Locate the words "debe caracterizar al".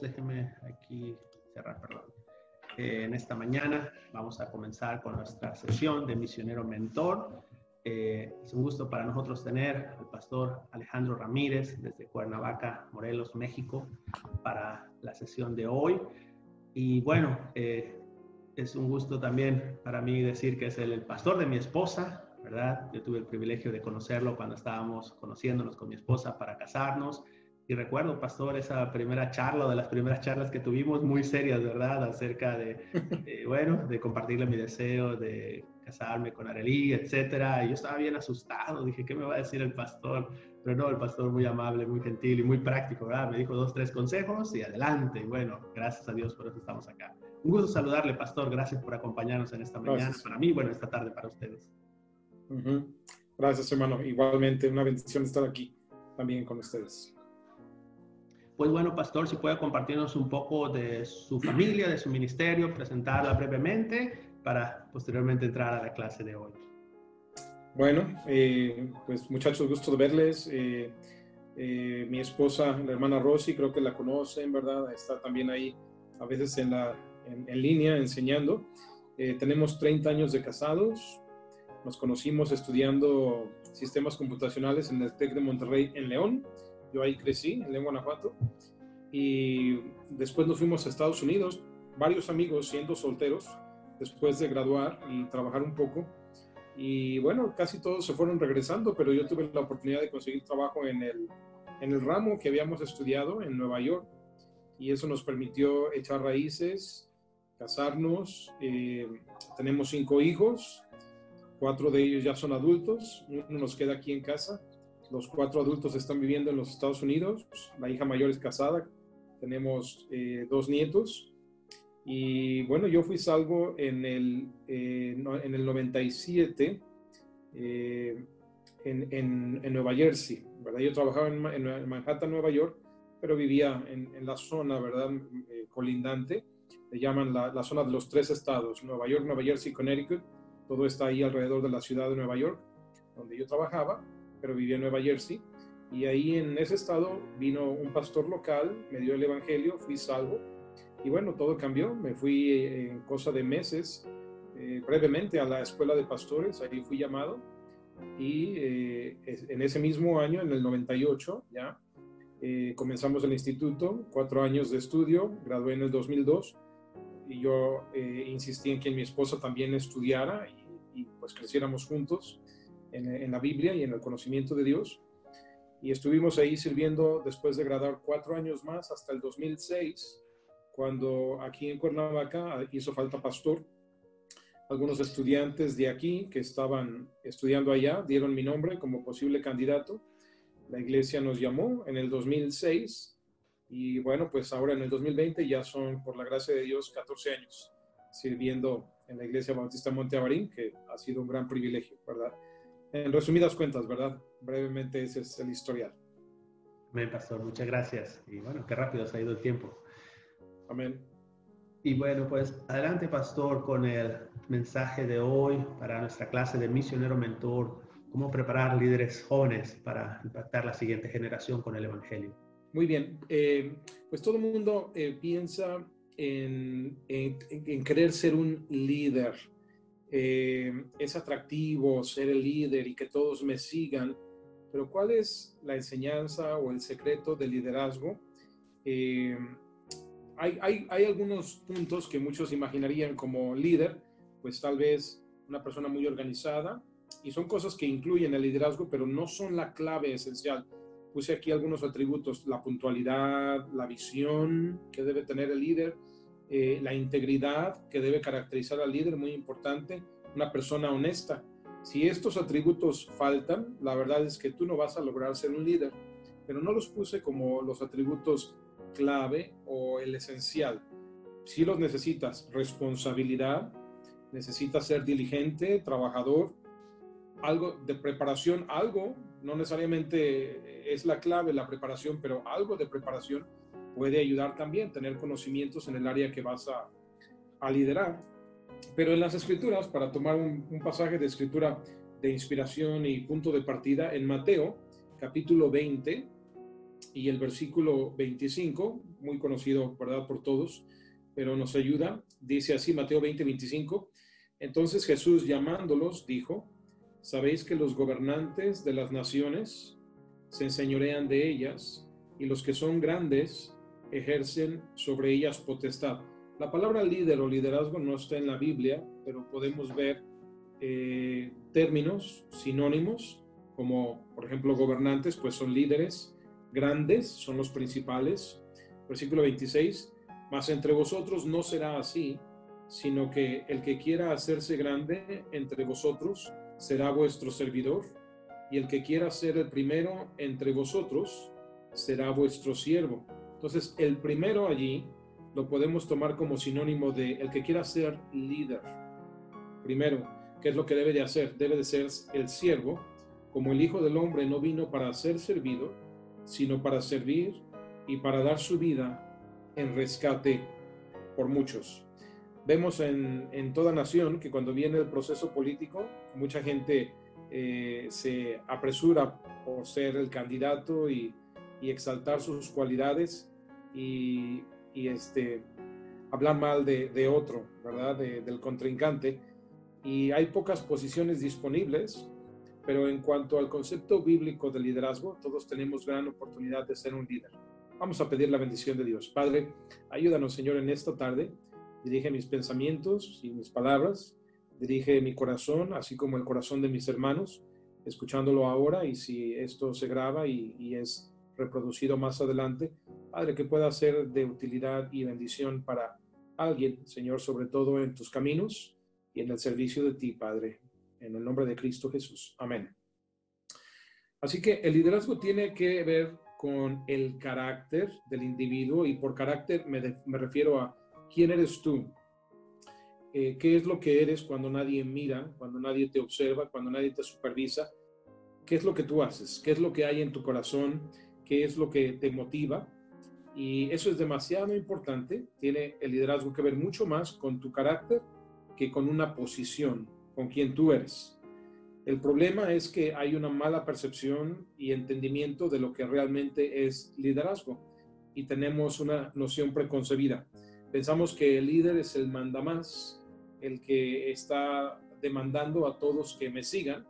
258.00-258.92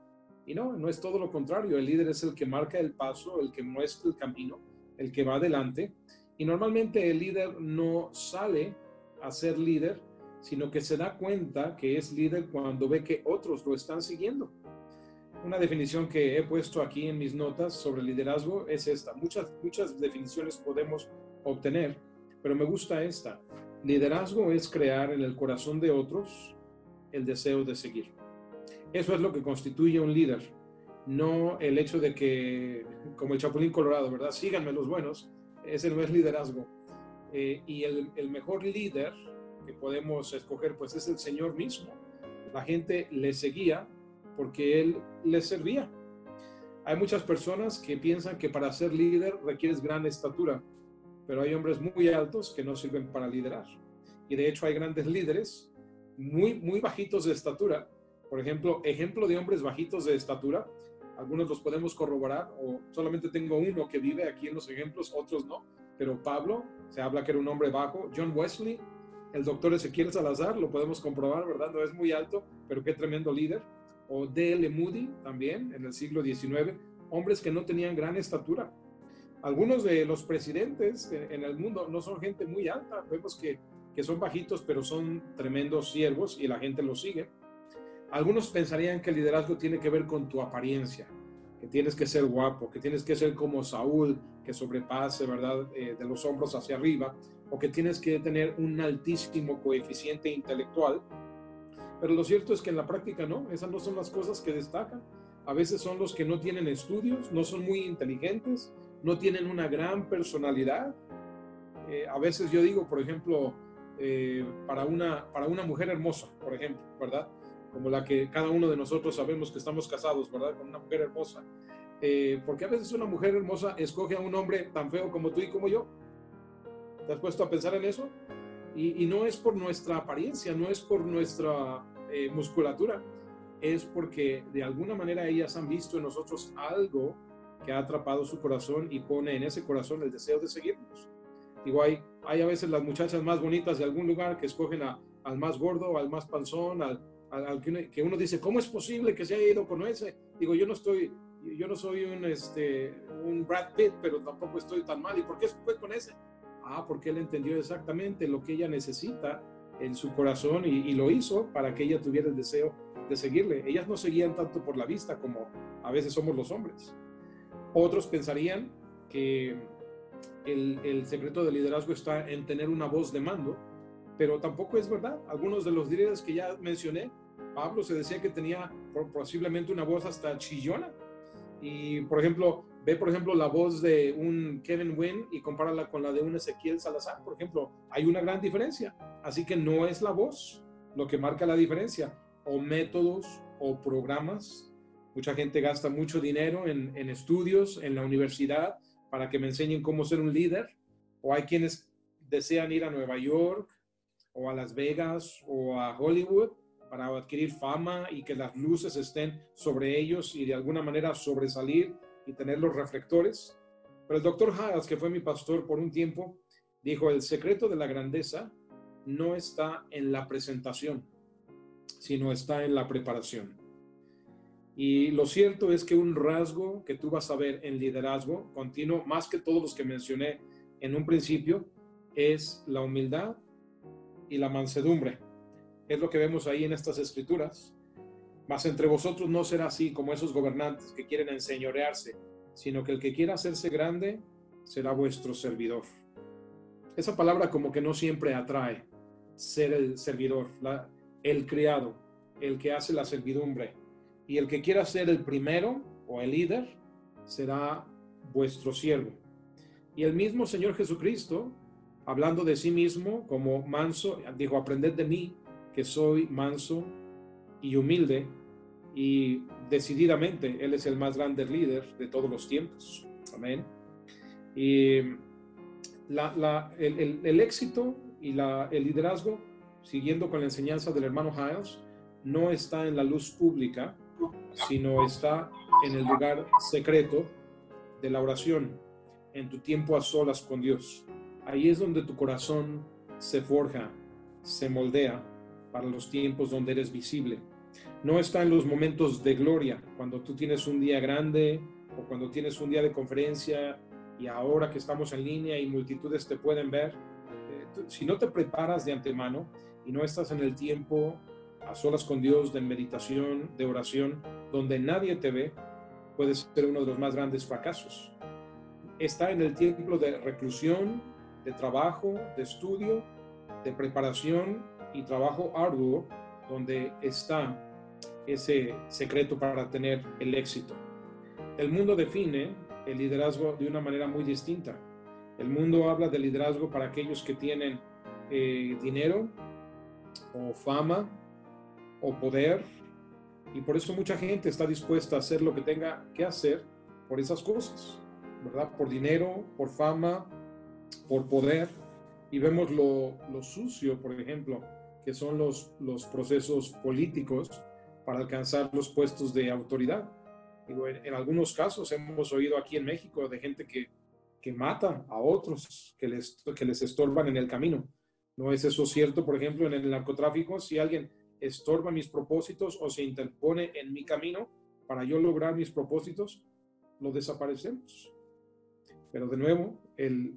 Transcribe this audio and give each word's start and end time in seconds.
Y 0.49 0.55
no, 0.55 0.73
no 0.73 0.89
es 0.89 0.99
todo 0.99 1.19
lo 1.19 1.31
contrario. 1.31 1.77
El 1.77 1.85
líder 1.85 2.09
es 2.09 2.23
el 2.23 2.35
que 2.35 2.47
marca 2.47 2.79
el 2.79 2.93
paso, 2.93 3.39
el 3.39 3.53
que 3.53 3.62
muestra 3.62 4.09
el 4.09 4.17
camino, 4.17 4.59
el 4.97 5.12
que 5.12 5.23
va 5.23 5.35
adelante. 5.35 5.93
Y 6.39 6.47
normalmente 6.47 7.11
el 7.11 7.19
líder 7.19 7.61
no 7.61 8.09
sale 8.15 8.75
a 9.21 9.31
ser 9.31 9.59
líder, 9.59 10.00
sino 10.41 10.71
que 10.71 10.81
se 10.81 10.97
da 10.97 11.19
cuenta 11.19 11.77
que 11.77 11.99
es 11.99 12.15
líder 12.15 12.47
cuando 12.47 12.89
ve 12.89 13.05
que 13.05 13.21
otros 13.27 13.67
lo 13.67 13.75
están 13.75 14.00
siguiendo. 14.00 14.50
Una 15.45 15.59
definición 15.59 16.09
que 16.09 16.39
he 16.39 16.43
puesto 16.43 16.81
aquí 16.81 17.09
en 17.09 17.19
mis 17.19 17.35
notas 17.35 17.75
sobre 17.75 18.03
liderazgo 18.03 18.67
es 18.69 18.89
esta. 18.89 19.12
Muchas, 19.12 19.49
muchas 19.62 20.00
definiciones 20.00 20.56
podemos 20.56 21.11
obtener, 21.45 21.99
pero 22.43 22.55
me 22.55 22.65
gusta 22.65 23.05
esta. 23.05 23.39
Liderazgo 23.85 24.50
es 24.50 24.67
crear 24.67 25.12
en 25.12 25.21
el 25.21 25.37
corazón 25.37 25.79
de 25.79 25.91
otros 25.91 26.56
el 27.12 27.27
deseo 27.27 27.65
de 27.65 27.77
seguir. 27.77 28.19
Eso 28.93 29.14
es 29.14 29.20
lo 29.20 29.32
que 29.32 29.43
constituye 29.43 30.00
un 30.00 30.12
líder, 30.12 30.50
no 31.06 31.58
el 31.61 31.79
hecho 31.79 31.99
de 31.99 32.14
que, 32.14 32.87
como 33.17 33.35
el 33.35 33.40
Chapulín 33.40 33.70
Colorado, 33.70 34.11
¿verdad? 34.11 34.31
Síganme 34.31 34.73
los 34.73 34.88
buenos, 34.88 35.31
ese 35.64 35.90
no 35.90 36.02
es 36.02 36.11
liderazgo. 36.11 36.67
Eh, 37.32 37.62
y 37.67 37.85
el, 37.85 38.11
el, 38.17 38.31
mejor 38.31 38.64
líder 38.64 39.12
que 39.67 39.75
podemos 39.75 40.32
escoger, 40.32 40.76
pues 40.76 40.94
es 40.96 41.08
el 41.08 41.19
Señor 41.19 41.55
mismo. 41.55 41.93
La 42.55 42.62
gente 42.62 43.06
le 43.11 43.35
seguía 43.35 43.87
porque 44.37 44.80
Él 44.80 44.97
le 45.25 45.42
servía. 45.42 45.90
Hay 46.87 46.97
muchas 46.97 47.23
personas 47.23 47.78
que 47.78 47.99
piensan 47.99 48.38
que 48.38 48.49
para 48.49 48.73
ser 48.73 48.95
líder 48.95 49.37
requieres 49.45 49.83
gran 49.83 50.07
estatura 50.07 50.62
pero 51.28 51.42
hay 51.42 51.52
hombres 51.52 51.78
muy 51.78 52.09
altos 52.09 52.54
que 52.57 52.64
no 52.64 52.75
sirven 52.75 53.12
para 53.12 53.28
liderar. 53.28 53.66
Y 54.30 54.35
de 54.35 54.49
hecho 54.49 54.64
hay 54.64 54.73
grandes 54.73 55.07
líderes 55.07 55.71
muy, 56.16 56.54
muy 56.54 56.80
bajitos 56.80 57.26
de 57.26 57.33
estatura. 57.33 57.87
Por 58.28 58.40
ejemplo, 58.40 58.80
ejemplo 58.85 59.26
de 59.26 59.37
hombres 59.38 59.62
bajitos 59.62 60.04
de 60.04 60.14
estatura, 60.14 60.66
algunos 61.16 61.49
los 61.49 61.61
podemos 61.61 61.94
corroborar, 61.94 62.50
o 62.61 62.80
solamente 62.92 63.28
tengo 63.28 63.56
uno 63.56 63.88
que 63.88 63.99
vive 63.99 64.28
aquí 64.28 64.49
en 64.49 64.54
los 64.54 64.68
ejemplos, 64.68 65.12
otros 65.14 65.47
no, 65.47 65.64
pero 65.97 66.23
Pablo, 66.23 66.64
se 66.90 67.02
habla 67.02 67.25
que 67.25 67.32
era 67.32 67.40
un 67.40 67.49
hombre 67.49 67.70
bajo, 67.70 68.11
John 68.16 68.32
Wesley, 68.35 68.78
el 69.32 69.44
doctor 69.44 69.75
Ezequiel 69.75 70.12
Salazar, 70.12 70.56
lo 70.56 70.70
podemos 70.70 71.00
comprobar, 71.00 71.47
¿verdad? 71.47 71.73
No 71.73 71.82
es 71.82 71.92
muy 71.92 72.12
alto, 72.12 72.44
pero 72.68 72.82
qué 72.82 72.94
tremendo 72.94 73.32
líder. 73.32 73.62
O 74.08 74.26
D.L. 74.26 74.70
Moody, 74.70 75.11
también, 75.23 75.73
en 75.75 75.85
el 75.85 75.92
siglo 75.92 76.23
XIX, 76.23 76.73
hombres 77.11 77.42
que 77.42 77.50
no 77.50 77.64
tenían 77.64 77.94
gran 77.94 78.16
estatura, 78.16 78.73
algunos 79.42 79.85
de 79.85 80.04
los 80.04 80.23
presidentes 80.23 81.12
en 81.12 81.44
el 81.44 81.56
mundo 81.58 81.88
no 81.88 82.00
son 82.00 82.20
gente 82.20 82.44
muy 82.47 82.68
alta, 82.68 83.04
vemos 83.08 83.37
que, 83.37 83.58
que 83.94 84.02
son 84.02 84.18
bajitos, 84.18 84.62
pero 84.62 84.82
son 84.82 85.23
tremendos 85.37 85.92
siervos 85.92 86.38
y 86.40 86.49
la 86.49 86.58
gente 86.58 86.82
los 86.82 87.00
sigue. 87.00 87.28
Algunos 88.11 88.49
pensarían 88.49 89.03
que 89.03 89.11
el 89.11 89.17
liderazgo 89.17 89.57
tiene 89.57 89.79
que 89.79 89.91
ver 89.91 90.07
con 90.07 90.29
tu 90.29 90.41
apariencia, 90.41 91.07
que 91.61 91.67
tienes 91.67 91.95
que 91.95 92.07
ser 92.07 92.25
guapo, 92.25 92.71
que 92.71 92.81
tienes 92.81 93.03
que 93.03 93.15
ser 93.15 93.35
como 93.35 93.62
Saúl, 93.62 94.19
que 94.45 94.55
sobrepase, 94.55 95.27
¿verdad?, 95.27 95.67
eh, 95.75 95.95
de 95.99 96.05
los 96.07 96.25
hombros 96.25 96.55
hacia 96.55 96.77
arriba, 96.77 97.15
o 97.50 97.59
que 97.59 97.69
tienes 97.69 98.00
que 98.00 98.19
tener 98.19 98.55
un 98.57 98.81
altísimo 98.81 99.61
coeficiente 99.61 100.31
intelectual. 100.31 101.03
Pero 102.00 102.15
lo 102.15 102.25
cierto 102.25 102.55
es 102.55 102.62
que 102.62 102.71
en 102.71 102.77
la 102.77 102.87
práctica 102.87 103.27
no, 103.27 103.50
esas 103.50 103.71
no 103.71 103.79
son 103.79 103.97
las 103.97 104.09
cosas 104.09 104.41
que 104.41 104.53
destacan. 104.53 105.03
A 105.45 105.53
veces 105.53 105.81
son 105.81 105.99
los 105.99 106.15
que 106.15 106.25
no 106.25 106.41
tienen 106.41 106.69
estudios, 106.69 107.31
no 107.33 107.45
son 107.45 107.65
muy 107.65 107.81
inteligentes, 107.81 108.73
no 109.03 109.19
tienen 109.19 109.50
una 109.50 109.69
gran 109.69 110.09
personalidad. 110.09 110.95
Eh, 111.88 112.07
a 112.09 112.19
veces 112.19 112.50
yo 112.50 112.62
digo, 112.62 112.87
por 112.87 113.00
ejemplo, 113.00 113.55
eh, 113.99 114.47
para, 114.67 114.85
una, 114.85 115.31
para 115.33 115.47
una 115.47 115.65
mujer 115.65 115.88
hermosa, 115.88 116.29
por 116.41 116.55
ejemplo, 116.55 116.83
¿verdad? 117.00 117.29
Como 117.72 117.90
la 117.90 118.04
que 118.04 118.30
cada 118.30 118.48
uno 118.48 118.68
de 118.68 118.76
nosotros 118.76 119.14
sabemos 119.16 119.50
que 119.50 119.58
estamos 119.58 119.88
casados, 119.88 120.30
¿verdad? 120.30 120.56
Con 120.56 120.68
una 120.68 120.78
mujer 120.78 121.02
hermosa. 121.02 121.44
Eh, 122.00 122.40
porque 122.46 122.64
a 122.64 122.68
veces 122.68 122.92
una 122.92 123.04
mujer 123.04 123.34
hermosa 123.34 123.75
escoge 123.76 124.14
a 124.14 124.20
un 124.20 124.34
hombre 124.34 124.70
tan 124.72 124.90
feo 124.90 125.10
como 125.10 125.30
tú 125.30 125.40
y 125.40 125.48
como 125.48 125.68
yo. 125.68 125.87
¿Te 127.06 127.12
has 127.12 127.18
puesto 127.18 127.44
a 127.44 127.50
pensar 127.50 127.75
en 127.75 127.84
eso? 127.84 128.08
Y, 128.75 129.02
y 129.02 129.06
no 129.06 129.26
es 129.26 129.37
por 129.37 129.56
nuestra 129.56 129.96
apariencia, 129.96 130.54
no 130.54 130.68
es 130.68 130.80
por 130.80 131.00
nuestra 131.00 131.84
musculatura, 132.32 133.02
es 133.60 133.84
porque 133.84 134.44
de 134.52 134.62
alguna 134.62 134.94
manera 134.94 135.26
ellas 135.26 135.56
han 135.56 135.68
visto 135.68 135.96
en 135.96 136.04
nosotros 136.04 136.52
algo 136.56 137.16
que 137.64 137.72
ha 137.72 137.78
atrapado 137.78 138.25
su 138.25 138.40
corazón 138.40 138.88
y 138.90 139.00
pone 139.00 139.37
en 139.37 139.42
ese 139.42 139.64
corazón 139.64 140.02
el 140.02 140.10
deseo 140.10 140.38
de 140.38 140.48
seguirnos. 140.48 141.08
Digo, 141.64 141.82
hay, 141.82 142.02
hay 142.25 142.40
a 142.40 142.46
veces 142.46 142.70
las 142.70 142.82
muchachas 142.82 143.22
más 143.22 143.40
bonitas 143.40 143.78
de 143.78 143.84
algún 143.84 144.06
lugar 144.06 144.38
que 144.38 144.46
escogen 144.46 144.82
al 144.82 145.38
más 145.38 145.58
gordo, 145.58 145.98
al 145.98 146.08
más 146.08 146.26
panzón, 146.26 146.82
al, 146.82 147.00
al, 147.30 147.61
que, 147.61 148.02
uno, 148.02 148.16
dice, 148.16 148.40
¿cómo 148.40 148.58
es 148.58 148.68
posible 148.68 149.14
que 149.14 149.25
se 149.25 149.35
haya 149.35 149.49
ido 149.49 149.66
con 149.66 149.87
ese? 149.87 150.16
Digo, 150.38 150.54
yo 150.54 150.66
no 150.66 150.73
estoy, 150.73 151.12
yo 151.56 151.66
no 151.66 151.76
soy 151.76 152.04
un, 152.04 152.25
este, 152.25 152.94
un 153.25 153.47
Brad 153.47 153.75
Pitt, 153.75 153.92
pero 154.00 154.23
tampoco 154.23 154.58
estoy 154.58 154.82
tan 154.85 155.02
mal. 155.02 155.18
¿Y 155.18 155.23
por 155.23 155.38
qué 155.38 155.49
fue 155.49 155.76
con 155.76 155.92
ese? 155.92 156.14
Ah, 156.64 156.85
porque 156.87 157.11
él 157.11 157.18
entendió 157.18 157.56
exactamente 157.56 158.28
lo 158.28 158.42
que 158.42 158.52
ella 158.54 158.68
necesita 158.68 159.42
en 159.80 159.94
su 159.94 160.14
corazón 160.14 160.64
y, 160.64 160.90
y, 160.90 160.94
lo 160.94 161.11
hizo 161.11 161.52
para 161.52 161.75
que 161.75 161.85
ella 161.85 162.00
tuviera 162.00 162.28
el 162.28 162.37
deseo 162.37 162.75
de 163.08 163.16
seguirle. 163.16 163.64
Ellas 163.66 163.87
no 163.88 163.97
seguían 163.97 164.35
tanto 164.35 164.62
por 164.64 164.76
la 164.76 164.87
vista 164.87 165.18
como 165.18 165.49
a 165.82 165.90
veces 165.92 166.12
somos 166.12 166.35
los 166.35 166.50
hombres. 166.50 166.94
Otros 167.75 168.06
pensarían 168.06 168.70
que 169.08 169.56
el, 170.44 170.80
el 170.85 171.06
secreto 171.06 171.44
del 171.44 171.54
liderazgo 171.54 171.92
está 171.92 172.28
en 172.28 172.47
tener 172.47 172.68
una 172.68 172.87
voz 172.87 173.12
de 173.12 173.20
mando, 173.20 173.56
pero 174.18 174.40
tampoco 174.40 174.76
es 174.76 174.90
verdad. 174.90 175.18
Algunos 175.28 175.64
de 175.64 175.70
los 175.70 175.88
líderes 175.88 176.20
que 176.20 176.34
ya 176.34 176.56
mencioné, 176.60 177.10
Pablo 177.54 177.84
se 177.84 177.94
decía 177.94 178.20
que 178.20 178.28
tenía 178.28 178.70
posiblemente 179.12 179.72
una 179.72 179.84
voz 179.84 180.04
hasta 180.04 180.37
chillona. 180.37 180.90
Y, 181.62 182.02
por 182.02 182.18
ejemplo, 182.18 182.64
ve, 182.84 182.96
por 182.96 183.08
ejemplo, 183.08 183.34
la 183.34 183.46
voz 183.46 183.80
de 183.80 184.12
un 184.12 184.60
Kevin 184.62 184.98
Wynn 184.98 185.28
y 185.30 185.40
compárala 185.40 185.88
con 185.88 186.02
la 186.02 186.12
de 186.12 186.20
un 186.20 186.34
Ezequiel 186.34 186.80
Salazar, 186.80 187.22
por 187.25 187.34
ejemplo, 187.34 187.70
hay 187.90 188.04
una 188.04 188.20
gran 188.20 188.40
diferencia. 188.40 188.94
Así 189.22 189.46
que 189.46 189.56
no 189.56 189.87
es 189.87 190.02
la 190.02 190.10
voz 190.10 190.64
lo 190.96 191.06
que 191.06 191.16
marca 191.16 191.46
la 191.46 191.54
diferencia, 191.54 192.18
o 192.44 192.58
métodos 192.58 193.40
o 193.60 193.80
programas. 193.80 194.72
Mucha 195.14 195.34
gente 195.34 195.60
gasta 195.60 195.88
mucho 195.88 196.20
dinero 196.20 196.66
en, 196.66 196.96
en 196.96 197.10
estudios 197.10 197.80
en 197.82 197.94
la 197.94 198.04
universidad 198.04 198.78
para 199.10 199.30
que 199.30 199.38
me 199.38 199.48
enseñen 199.48 199.82
cómo 199.82 200.04
ser 200.04 200.20
un 200.20 200.32
líder, 200.32 200.70
o 201.22 201.34
hay 201.34 201.42
quienes 201.42 201.88
desean 202.28 202.72
ir 202.72 202.84
a 202.84 202.90
Nueva 202.90 203.16
York 203.16 203.68
o 204.38 204.49
a 204.49 204.54
Las 204.54 204.75
Vegas 204.75 205.42
o 205.47 205.80
a 205.80 205.99
Hollywood 205.99 206.50
para 206.88 207.09
adquirir 207.09 207.50
fama 207.52 208.07
y 208.11 208.23
que 208.23 208.35
las 208.35 208.57
luces 208.57 208.97
estén 208.97 209.42
sobre 209.52 209.99
ellos 209.99 210.35
y 210.37 210.45
de 210.45 210.54
alguna 210.54 210.80
manera 210.80 211.14
sobresalir 211.14 211.95
y 212.25 212.33
tener 212.33 212.59
los 212.59 212.75
reflectores. 212.75 213.59
Pero 214.07 214.18
el 214.18 214.23
doctor 214.23 214.54
Haas, 214.59 214.87
que 214.87 214.97
fue 214.97 215.11
mi 215.11 215.21
pastor 215.21 215.66
por 215.66 215.78
un 215.78 215.90
tiempo, 215.90 216.38
dijo, 216.83 217.11
el 217.11 217.21
secreto 217.21 217.68
de 217.68 217.76
la 217.76 217.87
grandeza 217.87 218.50
no 219.07 219.35
está 219.35 219.85
en 219.90 220.12
la 220.12 220.28
presentación, 220.28 221.04
sino 221.99 222.30
está 222.30 222.64
en 222.64 222.75
la 222.75 222.87
preparación. 222.87 223.59
Y 224.76 225.11
lo 225.11 225.26
cierto 225.26 225.73
es 225.73 225.85
que 225.85 225.97
un 225.97 226.14
rasgo 226.14 226.85
que 226.85 226.95
tú 226.95 227.11
vas 227.11 227.30
a 227.30 227.37
ver 227.37 227.61
en 227.64 227.78
liderazgo 227.78 228.52
continuo, 228.54 229.04
más 229.04 229.28
que 229.28 229.38
todos 229.38 229.61
los 229.61 229.75
que 229.75 229.85
mencioné 229.85 230.40
en 230.80 230.95
un 230.95 231.04
principio, 231.04 231.66
es 232.14 232.62
la 232.66 232.80
humildad 232.83 233.37
y 234.28 234.38
la 234.38 234.49
mansedumbre. 234.49 235.18
Es 235.88 235.99
lo 235.99 236.11
que 236.11 236.18
vemos 236.18 236.47
ahí 236.47 236.64
en 236.64 236.73
estas 236.73 236.99
escrituras. 236.99 237.75
Mas 238.47 238.64
entre 238.66 238.87
vosotros 238.87 239.28
no 239.28 239.44
será 239.44 239.66
así 239.66 239.92
como 239.92 240.12
esos 240.12 240.32
gobernantes 240.32 240.92
que 240.92 241.06
quieren 241.06 241.28
enseñorearse, 241.28 242.16
sino 242.54 242.82
que 242.82 242.92
el 242.92 242.99
que 242.99 243.12
quiera 243.12 243.35
hacerse 243.35 243.68
grande 243.68 244.20
será 244.64 244.92
vuestro 244.92 245.35
servidor. 245.35 245.82
Esa 246.97 247.16
palabra 247.16 247.50
como 247.50 247.70
que 247.70 247.80
no 247.80 247.94
siempre 247.94 248.35
atrae 248.35 248.85
ser 249.37 249.73
el 249.73 249.99
servidor, 249.99 250.49
el 251.23 251.47
criado, 251.47 251.94
el 252.40 252.58
que 252.58 252.73
hace 252.73 252.92
la 252.92 253.04
servidumbre. 253.04 253.75
Y 254.26 254.38
el 254.38 254.49
que 254.49 254.61
quiera 254.61 254.85
ser 254.85 255.08
el 255.08 255.20
primero 255.20 255.80
o 256.06 256.20
el 256.20 256.32
líder 256.32 256.76
será 257.25 257.85
vuestro 258.32 258.73
siervo. 258.73 259.11
Y 259.94 260.04
el 260.04 260.14
mismo 260.14 260.47
Señor 260.47 260.75
Jesucristo, 260.75 261.52
hablando 262.09 262.43
de 262.43 262.57
sí 262.57 262.71
mismo 262.71 263.27
como 263.27 263.61
manso, 263.67 264.23
dijo, 264.38 264.57
aprended 264.57 264.95
de 264.95 265.05
mí, 265.05 265.37
que 265.75 265.85
soy 265.85 266.27
manso 266.27 266.83
y 267.61 267.77
humilde, 267.77 268.27
y 268.95 269.43
decididamente 269.69 270.57
Él 270.65 270.73
es 270.73 270.87
el 270.87 270.97
más 270.97 271.19
grande 271.19 271.45
líder 271.45 271.99
de 271.99 272.07
todos 272.07 272.31
los 272.31 272.49
tiempos. 272.49 273.07
Amén. 273.35 273.62
Y 274.57 275.00
la, 276.09 276.73
el, 276.79 277.41
éxito 277.41 277.95
y 278.23 278.33
la, 278.33 278.71
el 278.73 278.85
liderazgo, 278.85 279.38
siguiendo 279.83 280.31
con 280.31 280.41
la 280.41 280.47
enseñanza 280.47 280.93
del 280.93 281.05
hermano 281.05 281.31
Hiles, 281.37 281.79
no 282.25 282.50
está 282.50 282.87
en 282.88 282.97
la 282.97 283.05
luz 283.05 283.31
pública, 283.31 283.95
sino 284.67 285.05
está 285.05 285.50
en 285.85 285.95
el 285.95 286.07
lugar 286.07 286.47
secreto 286.71 287.27
de 288.00 288.09
la 288.09 288.23
oración, 288.23 288.81
en 289.35 289.50
tu 289.50 289.59
tiempo 289.59 289.95
a 289.95 290.00
solas 290.00 290.41
con 290.41 290.62
Dios. 290.62 291.05
Ahí 291.49 291.71
es 291.71 291.78
donde 291.78 292.02
tu 292.02 292.14
corazón 292.14 292.83
se 293.17 293.40
forja, 293.40 293.88
se 294.43 294.69
moldea 294.69 295.23
para 295.73 295.87
los 295.87 296.11
tiempos 296.11 296.50
donde 296.50 296.73
eres 296.73 296.93
visible. 296.93 297.38
No 298.05 298.19
está 298.19 298.43
en 298.43 298.50
los 298.50 298.67
momentos 298.67 299.25
de 299.25 299.35
gloria, 299.35 299.83
cuando 299.97 300.21
tú 300.21 300.37
tienes 300.37 300.67
un 300.67 300.78
día 300.78 301.00
grande 301.00 301.59
o 301.99 302.02
cuando 302.02 302.31
tienes 302.31 302.61
un 302.61 302.69
día 302.69 302.83
de 302.83 302.93
conferencia 302.93 303.78
y 304.19 304.26
ahora 304.26 304.69
que 304.69 304.76
estamos 304.76 305.14
en 305.14 305.25
línea 305.25 305.59
y 305.59 305.67
multitudes 305.67 306.28
te 306.28 306.37
pueden 306.37 306.71
ver. 306.71 306.90
Eh, 306.90 307.85
si 307.87 308.05
no 308.05 308.19
te 308.19 308.26
preparas 308.26 308.85
de 308.85 308.93
antemano 308.93 309.49
y 309.87 309.93
no 309.93 310.05
estás 310.05 310.31
en 310.33 310.40
el 310.40 310.55
tiempo 310.55 311.17
a 311.67 311.75
solas 311.75 312.05
con 312.05 312.21
Dios 312.21 312.52
de 312.52 312.61
meditación, 312.61 313.49
de 313.57 313.64
oración, 313.64 314.21
donde 314.52 314.78
nadie 314.78 315.17
te 315.17 315.31
ve, 315.31 315.52
puede 316.14 316.35
ser 316.35 316.67
uno 316.67 316.81
de 316.81 316.87
los 316.88 316.99
más 316.99 317.14
grandes 317.14 317.47
fracasos. 317.47 318.12
Está 318.99 319.31
en 319.31 319.40
el 319.40 319.55
tiempo 319.55 319.97
de 319.97 320.19
reclusión, 320.19 321.17
de 321.49 321.55
trabajo, 321.55 322.12
de 322.37 322.43
estudio, 322.43 323.02
de 323.64 323.73
preparación 323.73 324.62
y 324.93 325.02
trabajo 325.02 325.50
arduo 325.57 326.07
donde 326.47 326.93
está 327.00 327.59
ese 328.26 328.75
secreto 328.88 329.38
para 329.38 329.71
tener 329.71 330.05
el 330.21 330.35
éxito. 330.35 330.75
El 331.57 331.73
mundo 331.73 331.97
define 331.97 332.50
el 332.85 332.99
liderazgo 332.99 333.57
de 333.59 333.67
una 333.67 333.81
manera 333.81 334.07
muy 334.07 334.25
distinta. 334.25 334.76
El 335.38 335.49
mundo 335.49 335.88
habla 335.88 336.09
de 336.09 336.19
liderazgo 336.19 336.69
para 336.69 336.85
aquellos 336.85 337.23
que 337.23 337.33
tienen 337.33 337.81
eh, 338.31 338.76
dinero 338.83 339.26
o 340.35 340.52
fama 340.52 341.09
o 342.02 342.12
poder 342.12 342.62
y 343.55 343.62
por 343.62 343.75
eso 343.75 343.95
mucha 343.95 344.19
gente 344.19 344.50
está 344.50 344.67
dispuesta 344.67 345.17
a 345.17 345.21
hacer 345.21 345.40
lo 345.40 345.55
que 345.55 345.62
tenga 345.62 346.05
que 346.14 346.26
hacer 346.26 346.62
por 347.09 347.19
esas 347.19 347.43
cosas, 347.43 347.99
¿verdad? 348.45 348.69
Por 348.76 348.90
dinero, 348.90 349.47
por 349.57 349.71
fama, 349.71 350.26
por 351.09 351.28
poder. 351.28 351.68
Y 352.30 352.38
vemos 352.38 352.71
lo, 352.71 353.16
lo 353.30 353.42
sucio, 353.42 354.00
por 354.00 354.21
ejemplo, 354.21 354.62
que 355.04 355.14
son 355.14 355.38
los, 355.38 355.73
los 355.80 356.04
procesos 356.07 356.71
políticos 356.83 357.50
para 358.04 358.21
alcanzar 358.21 358.71
los 358.73 358.90
puestos 358.90 359.33
de 359.33 359.50
autoridad. 359.50 360.11
en, 360.68 361.14
algunos 361.14 361.54
casos 361.54 361.90
hemos 361.92 362.33
oído 362.33 362.59
aquí 362.59 362.76
en 362.76 362.85
México 362.85 363.28
de 363.28 363.38
gente 363.38 363.66
que, 363.66 363.88
que 364.40 364.52
mata 364.52 365.04
a 365.09 365.18
otros 365.18 365.95
que 365.99 366.09
les, 366.09 366.42
que 366.54 366.64
les 366.64 366.83
estorban 366.83 367.28
en 367.28 367.37
el 367.37 367.49
camino. 367.49 367.88
¿No 368.37 368.52
es 368.52 368.64
eso 368.64 368.87
cierto, 368.87 369.25
por 369.25 369.37
ejemplo, 369.37 369.66
en 369.66 369.75
el 369.75 369.90
narcotráfico? 369.90 370.61
Si 370.61 370.78
alguien 370.78 371.11
estorba 371.40 371.90
mis 371.90 372.09
propósitos 372.09 372.78
o 372.80 372.90
se 372.90 373.02
interpone 373.02 373.73
en 373.75 373.92
mi 373.92 374.04
camino 374.04 374.49
para 374.87 375.04
yo 375.04 375.18
lograr 375.18 375.57
mis 375.57 375.71
propósitos, 375.71 376.42
lo 377.00 377.12
desaparecemos. 377.12 378.12
Pero 379.12 379.27
de 379.27 379.37
nuevo, 379.37 379.81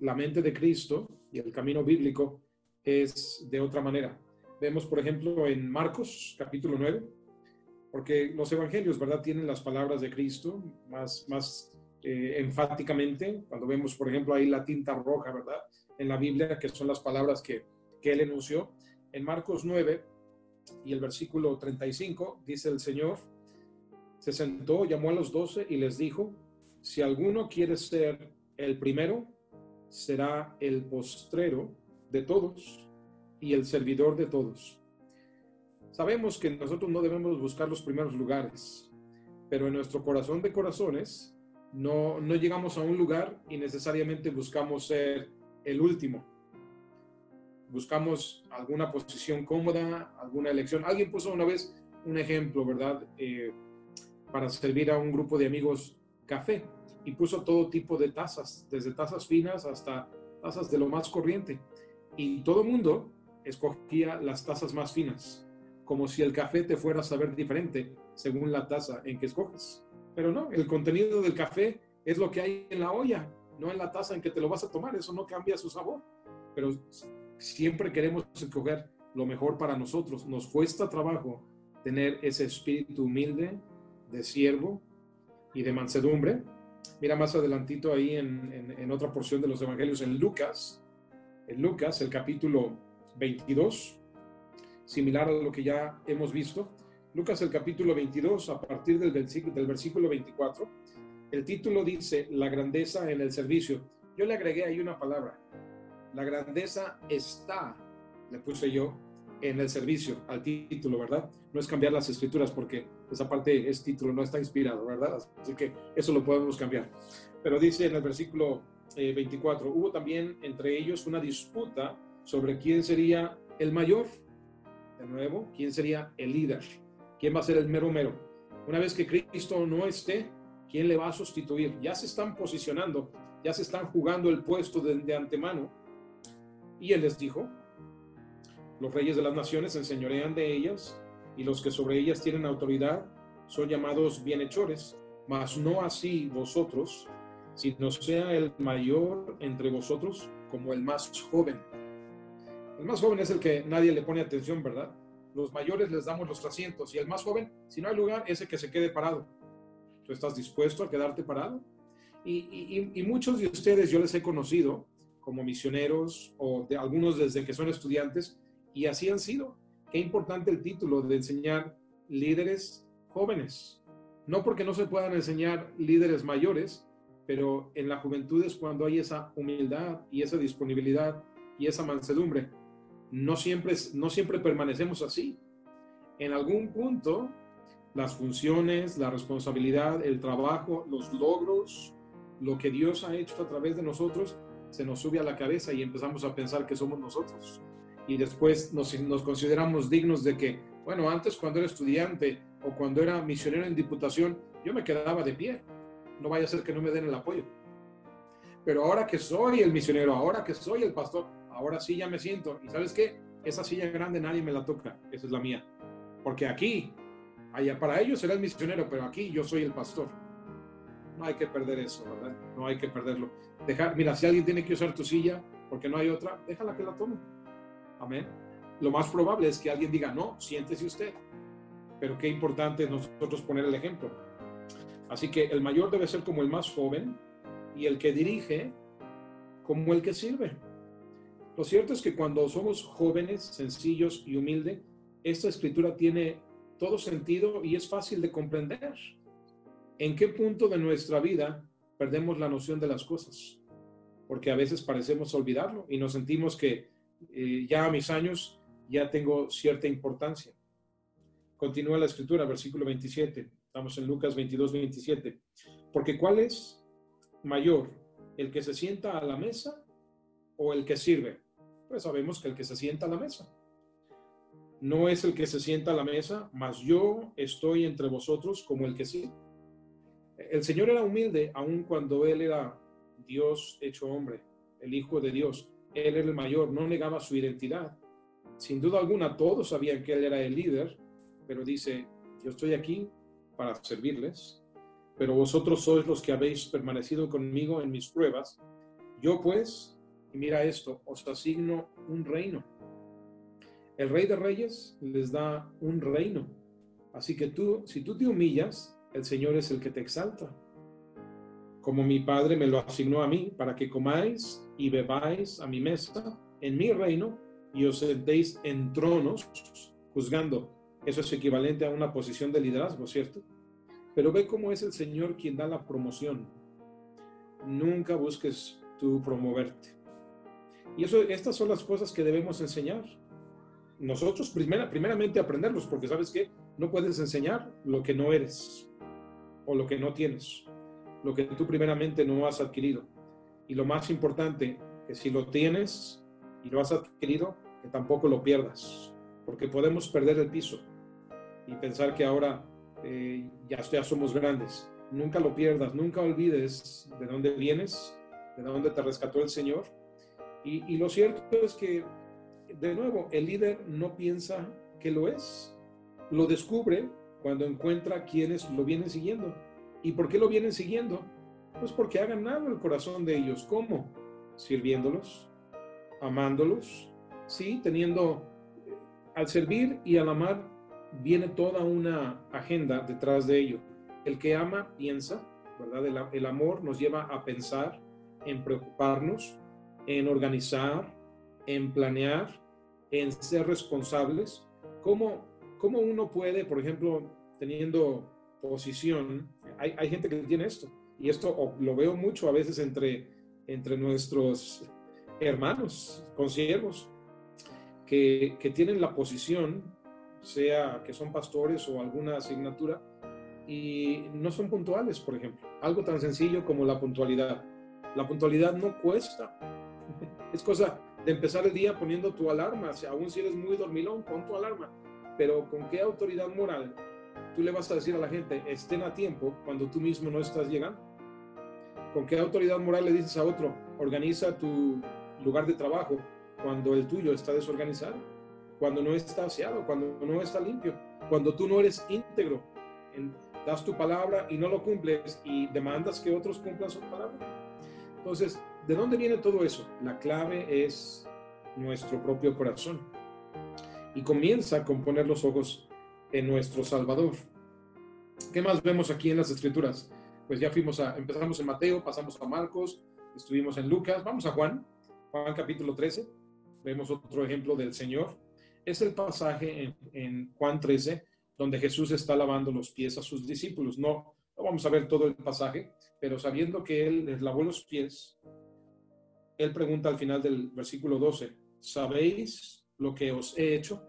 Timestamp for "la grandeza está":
106.13-107.75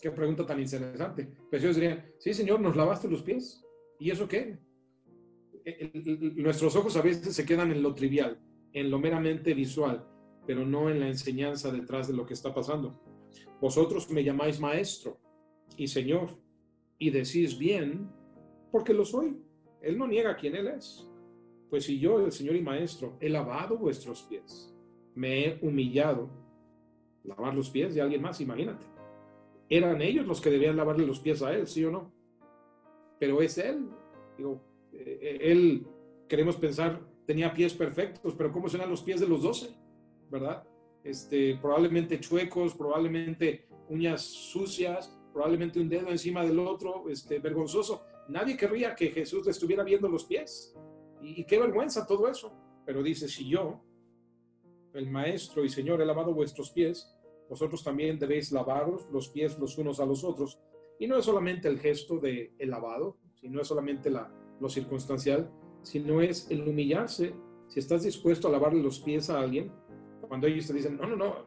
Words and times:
Qué 0.00 0.12
pregunta 0.12 0.46
tan 0.46 0.60
interesante. 0.60 1.28
Pues 1.50 1.64
ellos 1.64 1.74
dirían, 1.74 2.12
sí, 2.20 2.32
Señor, 2.32 2.60
nos 2.60 2.76
lavaste 2.76 3.08
los 3.08 3.24
pies. 3.24 3.60
¿Y 3.98 4.12
eso 4.12 4.28
qué? 4.28 4.56
Nuestros 6.36 6.76
ojos 6.76 6.96
a 6.96 7.02
veces 7.02 7.34
se 7.34 7.44
quedan 7.44 7.72
en 7.72 7.82
lo 7.82 7.94
trivial, 7.94 8.38
en 8.72 8.90
lo 8.90 8.98
meramente 8.98 9.52
visual, 9.52 10.06
pero 10.46 10.64
no 10.64 10.88
en 10.90 11.00
la 11.00 11.08
enseñanza 11.08 11.72
detrás 11.72 12.06
de 12.06 12.14
lo 12.14 12.24
que 12.24 12.34
está 12.34 12.54
pasando. 12.54 13.00
Vosotros 13.60 14.10
me 14.10 14.22
llamáis 14.22 14.60
maestro 14.60 15.18
y 15.76 15.88
Señor, 15.88 16.30
y 16.98 17.10
decís 17.10 17.58
bien, 17.58 18.08
porque 18.70 18.94
lo 18.94 19.04
soy. 19.04 19.36
Él 19.82 19.98
no 19.98 20.06
niega 20.06 20.36
quién 20.36 20.56
Él 20.56 20.68
es. 20.68 21.08
Pues 21.68 21.84
si 21.84 21.98
yo, 21.98 22.24
el 22.24 22.32
Señor 22.32 22.56
y 22.56 22.62
Maestro, 22.62 23.16
he 23.20 23.28
lavado 23.28 23.76
vuestros 23.76 24.22
pies, 24.22 24.72
me 25.14 25.44
he 25.44 25.58
humillado, 25.62 26.30
lavar 27.24 27.54
los 27.54 27.70
pies 27.70 27.94
de 27.94 28.00
alguien 28.00 28.22
más, 28.22 28.40
imagínate. 28.40 28.86
Eran 29.68 30.00
ellos 30.00 30.26
los 30.26 30.40
que 30.40 30.50
debían 30.50 30.76
lavarle 30.76 31.04
los 31.04 31.18
pies 31.18 31.42
a 31.42 31.52
Él, 31.52 31.66
sí 31.66 31.84
o 31.84 31.90
no. 31.90 32.12
Pero 33.18 33.42
es 33.42 33.58
Él. 33.58 33.88
Digo, 34.38 34.62
Él, 35.40 35.86
queremos 36.28 36.56
pensar, 36.56 37.00
tenía 37.26 37.52
pies 37.52 37.74
perfectos, 37.74 38.34
pero 38.34 38.52
¿cómo 38.52 38.68
serán 38.68 38.90
los 38.90 39.02
pies 39.02 39.20
de 39.20 39.28
los 39.28 39.42
doce? 39.42 39.74
¿Verdad? 40.30 40.64
Este, 41.02 41.56
probablemente 41.56 42.18
chuecos, 42.20 42.74
probablemente 42.74 43.68
uñas 43.88 44.22
sucias, 44.22 45.16
probablemente 45.32 45.80
un 45.80 45.88
dedo 45.88 46.08
encima 46.08 46.44
del 46.44 46.58
otro, 46.58 47.08
este, 47.08 47.38
vergonzoso. 47.38 48.02
Nadie 48.28 48.56
querría 48.56 48.94
que 48.94 49.10
Jesús 49.10 49.44
le 49.44 49.52
estuviera 49.52 49.84
viendo 49.84 50.08
los 50.08 50.24
pies. 50.24 50.74
Y, 51.20 51.44
qué 51.44 51.58
vergüenza 51.58 52.06
todo 52.06 52.28
eso. 52.28 52.52
Pero 52.84 53.02
dice, 53.02 53.28
si 53.28 53.48
yo, 53.48 53.80
el 54.94 55.10
Maestro 55.10 55.64
y 55.64 55.68
Señor, 55.68 56.00
he 56.00 56.06
lavado 56.06 56.32
vuestros 56.32 56.70
pies, 56.70 57.14
vosotros 57.48 57.84
también 57.84 58.18
debéis 58.18 58.50
lavaros 58.50 59.06
los 59.12 59.28
pies 59.28 59.58
los 59.58 59.76
unos 59.78 60.00
a 60.00 60.06
los 60.06 60.24
otros. 60.24 60.58
Y 60.98 61.06
no 61.06 61.18
es 61.18 61.24
solamente 61.24 61.68
el 61.68 61.78
gesto 61.78 62.18
de 62.18 62.54
el 62.58 62.70
lavado, 62.70 63.18
sino 63.34 63.60
es 63.60 63.68
solamente 63.68 64.10
la, 64.10 64.32
lo 64.60 64.68
circunstancial, 64.68 65.50
sino 65.82 66.20
es 66.20 66.50
el 66.50 66.66
humillarse. 66.66 67.34
Si 67.68 67.78
estás 67.78 68.02
dispuesto 68.02 68.48
a 68.48 68.50
lavarle 68.50 68.82
los 68.82 69.00
pies 69.00 69.30
a 69.30 69.40
alguien, 69.40 69.72
cuando 70.28 70.46
ellos 70.46 70.66
te 70.66 70.72
dicen, 70.72 70.96
no, 70.96 71.06
no, 71.06 71.16
no, 71.16 71.46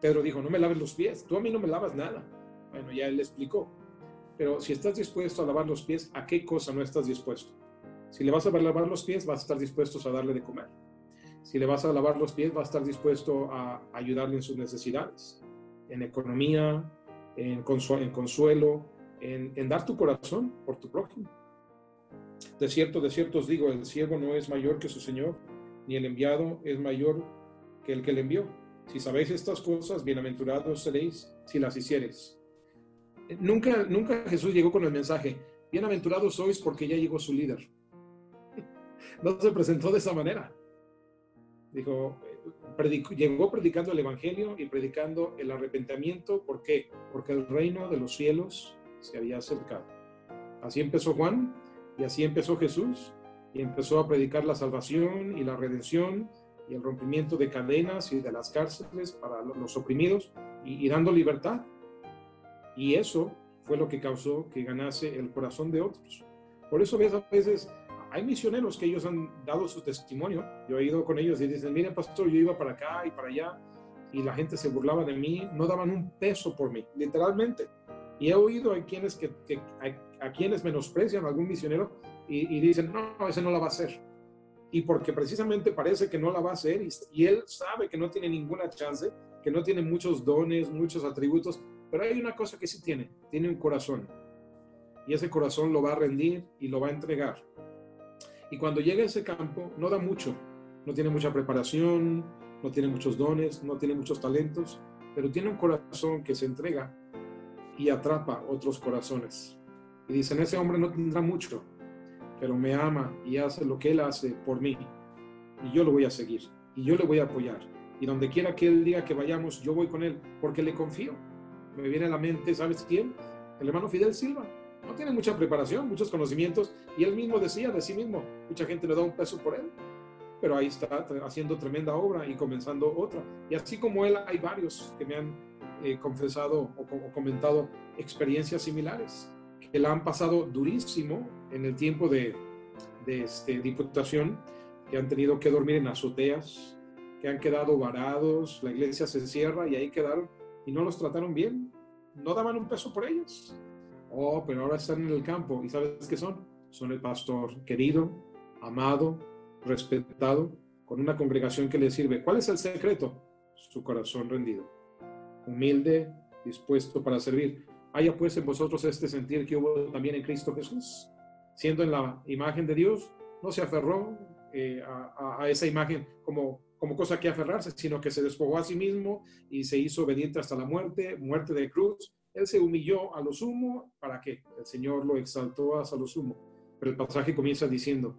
Pedro 0.00 0.20
dijo, 0.20 0.42
no 0.42 0.50
me 0.50 0.58
laves 0.58 0.78
los 0.78 0.94
pies, 0.94 1.24
tú 1.24 1.36
a 1.36 1.40
mí 1.40 1.50
no 1.50 1.60
me 1.60 1.68
lavas 1.68 1.94
nada. 1.94 2.24
Bueno, 2.72 2.90
ya 2.92 3.06
él 3.06 3.20
explicó. 3.20 3.68
Pero 4.36 4.60
si 4.60 4.72
estás 4.72 4.96
dispuesto 4.96 5.42
a 5.42 5.46
lavar 5.46 5.66
los 5.66 5.82
pies, 5.82 6.10
¿a 6.14 6.26
qué 6.26 6.44
cosa 6.44 6.72
no 6.72 6.82
estás 6.82 7.06
dispuesto? 7.06 7.52
Si 8.10 8.24
le 8.24 8.32
vas 8.32 8.44
a 8.46 8.50
lavar 8.50 8.88
los 8.88 9.04
pies, 9.04 9.24
vas 9.24 9.38
a 9.38 9.42
estar 9.42 9.58
dispuesto 9.58 10.06
a 10.08 10.12
darle 10.12 10.34
de 10.34 10.42
comer. 10.42 10.66
Si 11.42 11.58
le 11.58 11.66
vas 11.66 11.84
a 11.84 11.92
lavar 11.92 12.16
los 12.16 12.32
pies, 12.32 12.52
vas 12.52 12.62
a 12.62 12.68
estar 12.70 12.84
dispuesto 12.84 13.50
a 13.52 13.82
ayudarle 13.92 14.36
en 14.36 14.42
sus 14.42 14.56
necesidades, 14.56 15.40
en 15.88 16.02
economía, 16.02 16.84
en, 17.36 17.62
consuelo, 17.62 18.84
en, 19.20 19.52
en 19.54 19.68
dar 19.68 19.86
tu 19.86 19.96
corazón 19.96 20.52
por 20.66 20.76
tu 20.76 20.90
prójimo. 20.90 21.30
De 22.58 22.68
cierto, 22.68 23.00
de 23.00 23.10
cierto 23.10 23.38
os 23.38 23.46
digo, 23.46 23.70
el 23.70 23.84
siervo 23.84 24.18
no 24.18 24.34
es 24.34 24.48
mayor 24.48 24.78
que 24.78 24.88
su 24.88 25.00
Señor, 25.00 25.36
ni 25.86 25.96
el 25.96 26.04
enviado 26.04 26.60
es 26.64 26.78
mayor 26.78 27.24
que 27.84 27.92
el 27.92 28.02
que 28.02 28.12
le 28.12 28.20
envió. 28.20 28.46
Si 28.86 29.00
sabéis 29.00 29.30
estas 29.30 29.60
cosas, 29.60 30.04
bienaventurados 30.04 30.82
seréis 30.82 31.32
si 31.46 31.58
las 31.58 31.76
hiciereis. 31.76 32.38
Nunca, 33.40 33.84
nunca 33.88 34.24
Jesús 34.28 34.52
llegó 34.52 34.70
con 34.70 34.84
el 34.84 34.92
mensaje, 34.92 35.36
bienaventurados 35.70 36.34
sois 36.34 36.58
porque 36.58 36.86
ya 36.86 36.96
llegó 36.96 37.18
su 37.18 37.32
líder. 37.32 37.68
No 39.22 39.40
se 39.40 39.52
presentó 39.52 39.92
de 39.92 39.98
esa 39.98 40.12
manera. 40.12 40.52
Dijo, 41.72 42.18
llegó 43.16 43.50
predicando 43.50 43.92
el 43.92 43.98
Evangelio 44.00 44.56
y 44.58 44.66
predicando 44.66 45.36
el 45.38 45.50
arrepentimiento. 45.50 46.42
¿Por 46.42 46.62
qué? 46.62 46.90
Porque 47.12 47.32
el 47.32 47.46
reino 47.46 47.88
de 47.88 47.98
los 47.98 48.16
cielos 48.16 48.76
se 49.00 49.18
había 49.18 49.38
acercado. 49.38 49.84
Así 50.60 50.80
empezó 50.80 51.14
Juan 51.14 51.54
y 52.02 52.04
así 52.04 52.24
empezó 52.24 52.56
Jesús 52.56 53.12
y 53.54 53.62
empezó 53.62 54.00
a 54.00 54.08
predicar 54.08 54.44
la 54.44 54.56
salvación 54.56 55.38
y 55.38 55.44
la 55.44 55.54
redención 55.54 56.28
y 56.68 56.74
el 56.74 56.82
rompimiento 56.82 57.36
de 57.36 57.48
cadenas 57.48 58.12
y 58.12 58.18
de 58.18 58.32
las 58.32 58.50
cárceles 58.50 59.12
para 59.12 59.40
los 59.44 59.76
oprimidos 59.76 60.32
y 60.64 60.88
dando 60.88 61.12
libertad. 61.12 61.60
Y 62.74 62.96
eso 62.96 63.30
fue 63.62 63.76
lo 63.76 63.86
que 63.86 64.00
causó 64.00 64.48
que 64.50 64.64
ganase 64.64 65.16
el 65.16 65.30
corazón 65.30 65.70
de 65.70 65.80
otros. 65.80 66.24
Por 66.68 66.82
eso 66.82 66.98
ves 66.98 67.14
a 67.14 67.20
veces, 67.30 67.72
hay 68.10 68.24
misioneros 68.24 68.76
que 68.76 68.86
ellos 68.86 69.06
han 69.06 69.44
dado 69.44 69.68
su 69.68 69.80
testimonio. 69.82 70.44
Yo 70.68 70.78
he 70.78 70.84
ido 70.84 71.04
con 71.04 71.20
ellos 71.20 71.40
y 71.40 71.46
dicen, 71.46 71.72
mire 71.72 71.92
pastor, 71.92 72.28
yo 72.28 72.36
iba 72.36 72.58
para 72.58 72.72
acá 72.72 73.06
y 73.06 73.12
para 73.12 73.28
allá 73.28 73.60
y 74.12 74.24
la 74.24 74.34
gente 74.34 74.56
se 74.56 74.70
burlaba 74.70 75.04
de 75.04 75.14
mí, 75.14 75.48
no 75.54 75.68
daban 75.68 75.90
un 75.90 76.10
peso 76.18 76.56
por 76.56 76.72
mí, 76.72 76.84
literalmente. 76.96 77.68
Y 78.18 78.30
he 78.30 78.34
oído 78.34 78.72
a 78.72 78.84
quienes, 78.84 79.14
que, 79.14 79.30
a, 80.22 80.32
quienes 80.32 80.64
menosprecian 80.64 81.24
a 81.24 81.28
algún 81.28 81.48
misionero 81.48 82.00
y, 82.28 82.60
dicen, 82.60 82.92
no, 82.92 83.28
ese 83.28 83.42
no 83.42 83.50
la 83.50 83.58
va 83.58 83.66
a 83.66 83.68
hacer. 83.68 84.00
Y 84.70 84.82
porque 84.82 85.12
precisamente 85.12 85.72
parece 85.72 86.08
que 86.08 86.18
no 86.18 86.30
la 86.30 86.40
va 86.40 86.50
a 86.50 86.54
hacer 86.54 86.80
y, 86.80 86.88
y 87.12 87.26
él 87.26 87.42
sabe 87.46 87.88
que 87.88 87.98
no 87.98 88.10
tiene 88.10 88.28
ninguna 88.28 88.70
chance, 88.70 89.10
que 89.42 89.50
no 89.50 89.62
tiene 89.62 89.82
muchos 89.82 90.24
dones, 90.24 90.70
muchos 90.70 91.04
atributos, 91.04 91.60
pero 91.90 92.04
hay 92.04 92.18
una 92.18 92.34
cosa 92.34 92.58
que 92.58 92.66
sí 92.66 92.80
tiene, 92.80 93.10
tiene 93.30 93.48
un 93.48 93.56
corazón. 93.56 94.08
y 95.06 95.14
ese 95.14 95.28
corazón 95.28 95.72
lo 95.72 95.82
va 95.82 95.92
a 95.92 95.96
rendir 95.96 96.44
y 96.58 96.68
lo 96.68 96.80
va 96.80 96.88
a 96.88 96.90
entregar. 96.90 97.42
Y 98.50 98.58
cuando 98.58 98.80
llega 98.80 99.02
a 99.02 99.06
ese 99.06 99.22
campo, 99.24 99.72
no 99.76 99.90
da 99.90 99.98
mucho, 99.98 100.34
no 100.86 100.94
tiene 100.94 101.10
mucha 101.10 101.32
preparación, 101.32 102.24
no 102.62 102.70
tiene 102.70 102.88
muchos 102.88 103.18
dones, 103.18 103.62
no 103.62 103.76
tiene 103.76 103.94
muchos 103.94 104.20
talentos, 104.20 104.80
pero 105.14 105.30
tiene 105.30 105.50
un 105.50 105.56
corazón 105.56 106.22
que 106.22 106.34
se 106.34 106.46
entrega 106.46 106.94
y 107.76 107.88
atrapa 107.88 108.44
otros 108.48 108.78
corazones. 108.78 109.58
Y 110.08 110.12
dicen, 110.12 110.40
ese 110.40 110.56
hombre 110.56 110.78
no 110.78 110.90
tendrá 110.90 111.20
mucho, 111.20 111.62
pero 112.40 112.56
me 112.56 112.74
ama 112.74 113.14
y 113.24 113.36
hace 113.36 113.64
lo 113.64 113.78
que 113.78 113.92
él 113.92 114.00
hace 114.00 114.30
por 114.44 114.60
mí. 114.60 114.76
Y 115.64 115.72
yo 115.72 115.84
lo 115.84 115.92
voy 115.92 116.04
a 116.04 116.10
seguir, 116.10 116.42
y 116.74 116.84
yo 116.84 116.96
le 116.96 117.04
voy 117.04 117.20
a 117.20 117.24
apoyar. 117.24 117.60
Y 118.00 118.06
donde 118.06 118.28
quiera 118.28 118.54
que 118.56 118.66
él 118.66 118.84
diga 118.84 119.04
que 119.04 119.14
vayamos, 119.14 119.62
yo 119.62 119.74
voy 119.74 119.86
con 119.86 120.02
él, 120.02 120.20
porque 120.40 120.62
le 120.62 120.74
confío. 120.74 121.12
Me 121.76 121.88
viene 121.88 122.06
a 122.06 122.10
la 122.10 122.18
mente, 122.18 122.54
¿sabes 122.54 122.84
quién? 122.88 123.14
El 123.60 123.68
hermano 123.68 123.88
Fidel 123.88 124.12
Silva. 124.12 124.44
No 124.86 124.94
tiene 124.94 125.12
mucha 125.12 125.36
preparación, 125.36 125.88
muchos 125.88 126.10
conocimientos, 126.10 126.74
y 126.98 127.04
él 127.04 127.14
mismo 127.14 127.38
decía 127.38 127.70
de 127.70 127.80
sí 127.80 127.94
mismo, 127.94 128.24
mucha 128.48 128.66
gente 128.66 128.88
le 128.88 128.96
da 128.96 129.02
un 129.02 129.12
peso 129.12 129.38
por 129.38 129.54
él, 129.54 129.70
pero 130.40 130.56
ahí 130.56 130.66
está 130.66 131.06
haciendo 131.24 131.56
tremenda 131.56 131.94
obra 131.94 132.26
y 132.26 132.34
comenzando 132.34 132.92
otra. 132.92 133.22
Y 133.48 133.54
así 133.54 133.78
como 133.78 134.04
él, 134.04 134.16
hay 134.26 134.38
varios 134.38 134.92
que 134.98 135.06
me 135.06 135.14
han 135.14 135.32
eh, 135.84 135.98
confesado 136.00 136.70
o, 136.76 137.12
comentado 137.12 137.68
experiencias 137.96 138.62
similares, 138.62 139.30
que 139.70 139.78
la 139.78 139.92
han 139.92 140.04
pasado 140.04 140.44
durísimo 140.44 141.28
en 141.50 141.64
el 141.64 141.76
tiempo 141.76 142.08
de, 142.08 142.34
de 143.06 143.24
este, 143.24 143.60
diputación, 143.60 144.38
que 144.90 144.98
han 144.98 145.08
tenido 145.08 145.38
que 145.38 145.50
dormir 145.50 145.76
en 145.76 145.88
azoteas, 145.88 146.78
que 147.20 147.28
han 147.28 147.38
quedado 147.38 147.78
varados, 147.78 148.60
la 148.62 148.72
iglesia 148.72 149.06
se 149.06 149.26
cierra 149.26 149.68
y 149.68 149.76
ahí 149.76 149.90
quedaron 149.90 150.28
y 150.66 150.72
no 150.72 150.82
los 150.82 150.98
trataron 150.98 151.34
bien, 151.34 151.72
no 152.14 152.34
daban 152.34 152.56
un 152.56 152.68
peso 152.68 152.92
por 152.92 153.06
ellos. 153.06 153.56
Oh, 154.10 154.44
pero 154.46 154.62
ahora 154.62 154.76
están 154.76 155.02
en 155.06 155.12
el 155.12 155.22
campo 155.22 155.62
y 155.64 155.68
¿sabes 155.68 156.06
qué 156.06 156.16
son? 156.16 156.46
Son 156.70 156.92
el 156.92 157.00
pastor 157.00 157.64
querido, 157.64 158.10
amado, 158.60 159.18
respetado, 159.64 160.52
con 160.84 161.00
una 161.00 161.16
congregación 161.16 161.68
que 161.68 161.78
le 161.78 161.90
sirve. 161.90 162.22
¿Cuál 162.22 162.38
es 162.38 162.48
el 162.48 162.58
secreto? 162.58 163.22
Su 163.54 163.82
corazón 163.82 164.28
rendido, 164.28 164.68
humilde, 165.46 166.12
dispuesto 166.44 167.02
para 167.02 167.20
servir. 167.20 167.66
Haya 167.92 168.16
pues 168.16 168.36
en 168.36 168.46
vosotros 168.46 168.84
este 168.84 169.08
sentir 169.08 169.46
que 169.46 169.56
hubo 169.56 169.90
también 169.92 170.14
en 170.14 170.22
Cristo 170.22 170.54
Jesús. 170.54 171.08
Siendo 171.54 171.82
en 171.82 171.90
la 171.90 172.22
imagen 172.26 172.66
de 172.66 172.74
Dios, 172.74 173.12
no 173.42 173.52
se 173.52 173.62
aferró 173.62 174.18
eh, 174.52 174.82
a, 174.84 175.48
esa 175.48 175.66
imagen 175.66 176.06
como, 176.24 176.60
cosa 176.96 177.18
que 177.18 177.28
aferrarse, 177.28 177.70
sino 177.72 178.00
que 178.00 178.10
se 178.10 178.22
despojó 178.22 178.58
a 178.58 178.64
sí 178.64 178.76
mismo 178.76 179.24
y 179.50 179.64
se 179.64 179.78
hizo 179.78 180.04
obediente 180.04 180.40
hasta 180.40 180.56
la 180.56 180.64
muerte, 180.64 181.16
muerte 181.16 181.52
de 181.52 181.70
cruz. 181.70 182.12
Él 182.34 182.46
se 182.46 182.58
humilló 182.58 183.14
a 183.14 183.20
lo 183.20 183.32
sumo 183.32 183.92
para 183.98 184.20
que 184.20 184.42
el 184.58 184.64
Señor 184.64 185.04
lo 185.04 185.16
exaltó 185.16 185.78
hasta 185.78 185.96
lo 185.96 186.06
sumo. 186.06 186.76
Pero 186.78 186.92
el 186.92 186.96
pasaje 186.96 187.34
comienza 187.34 187.66
diciendo, 187.68 188.16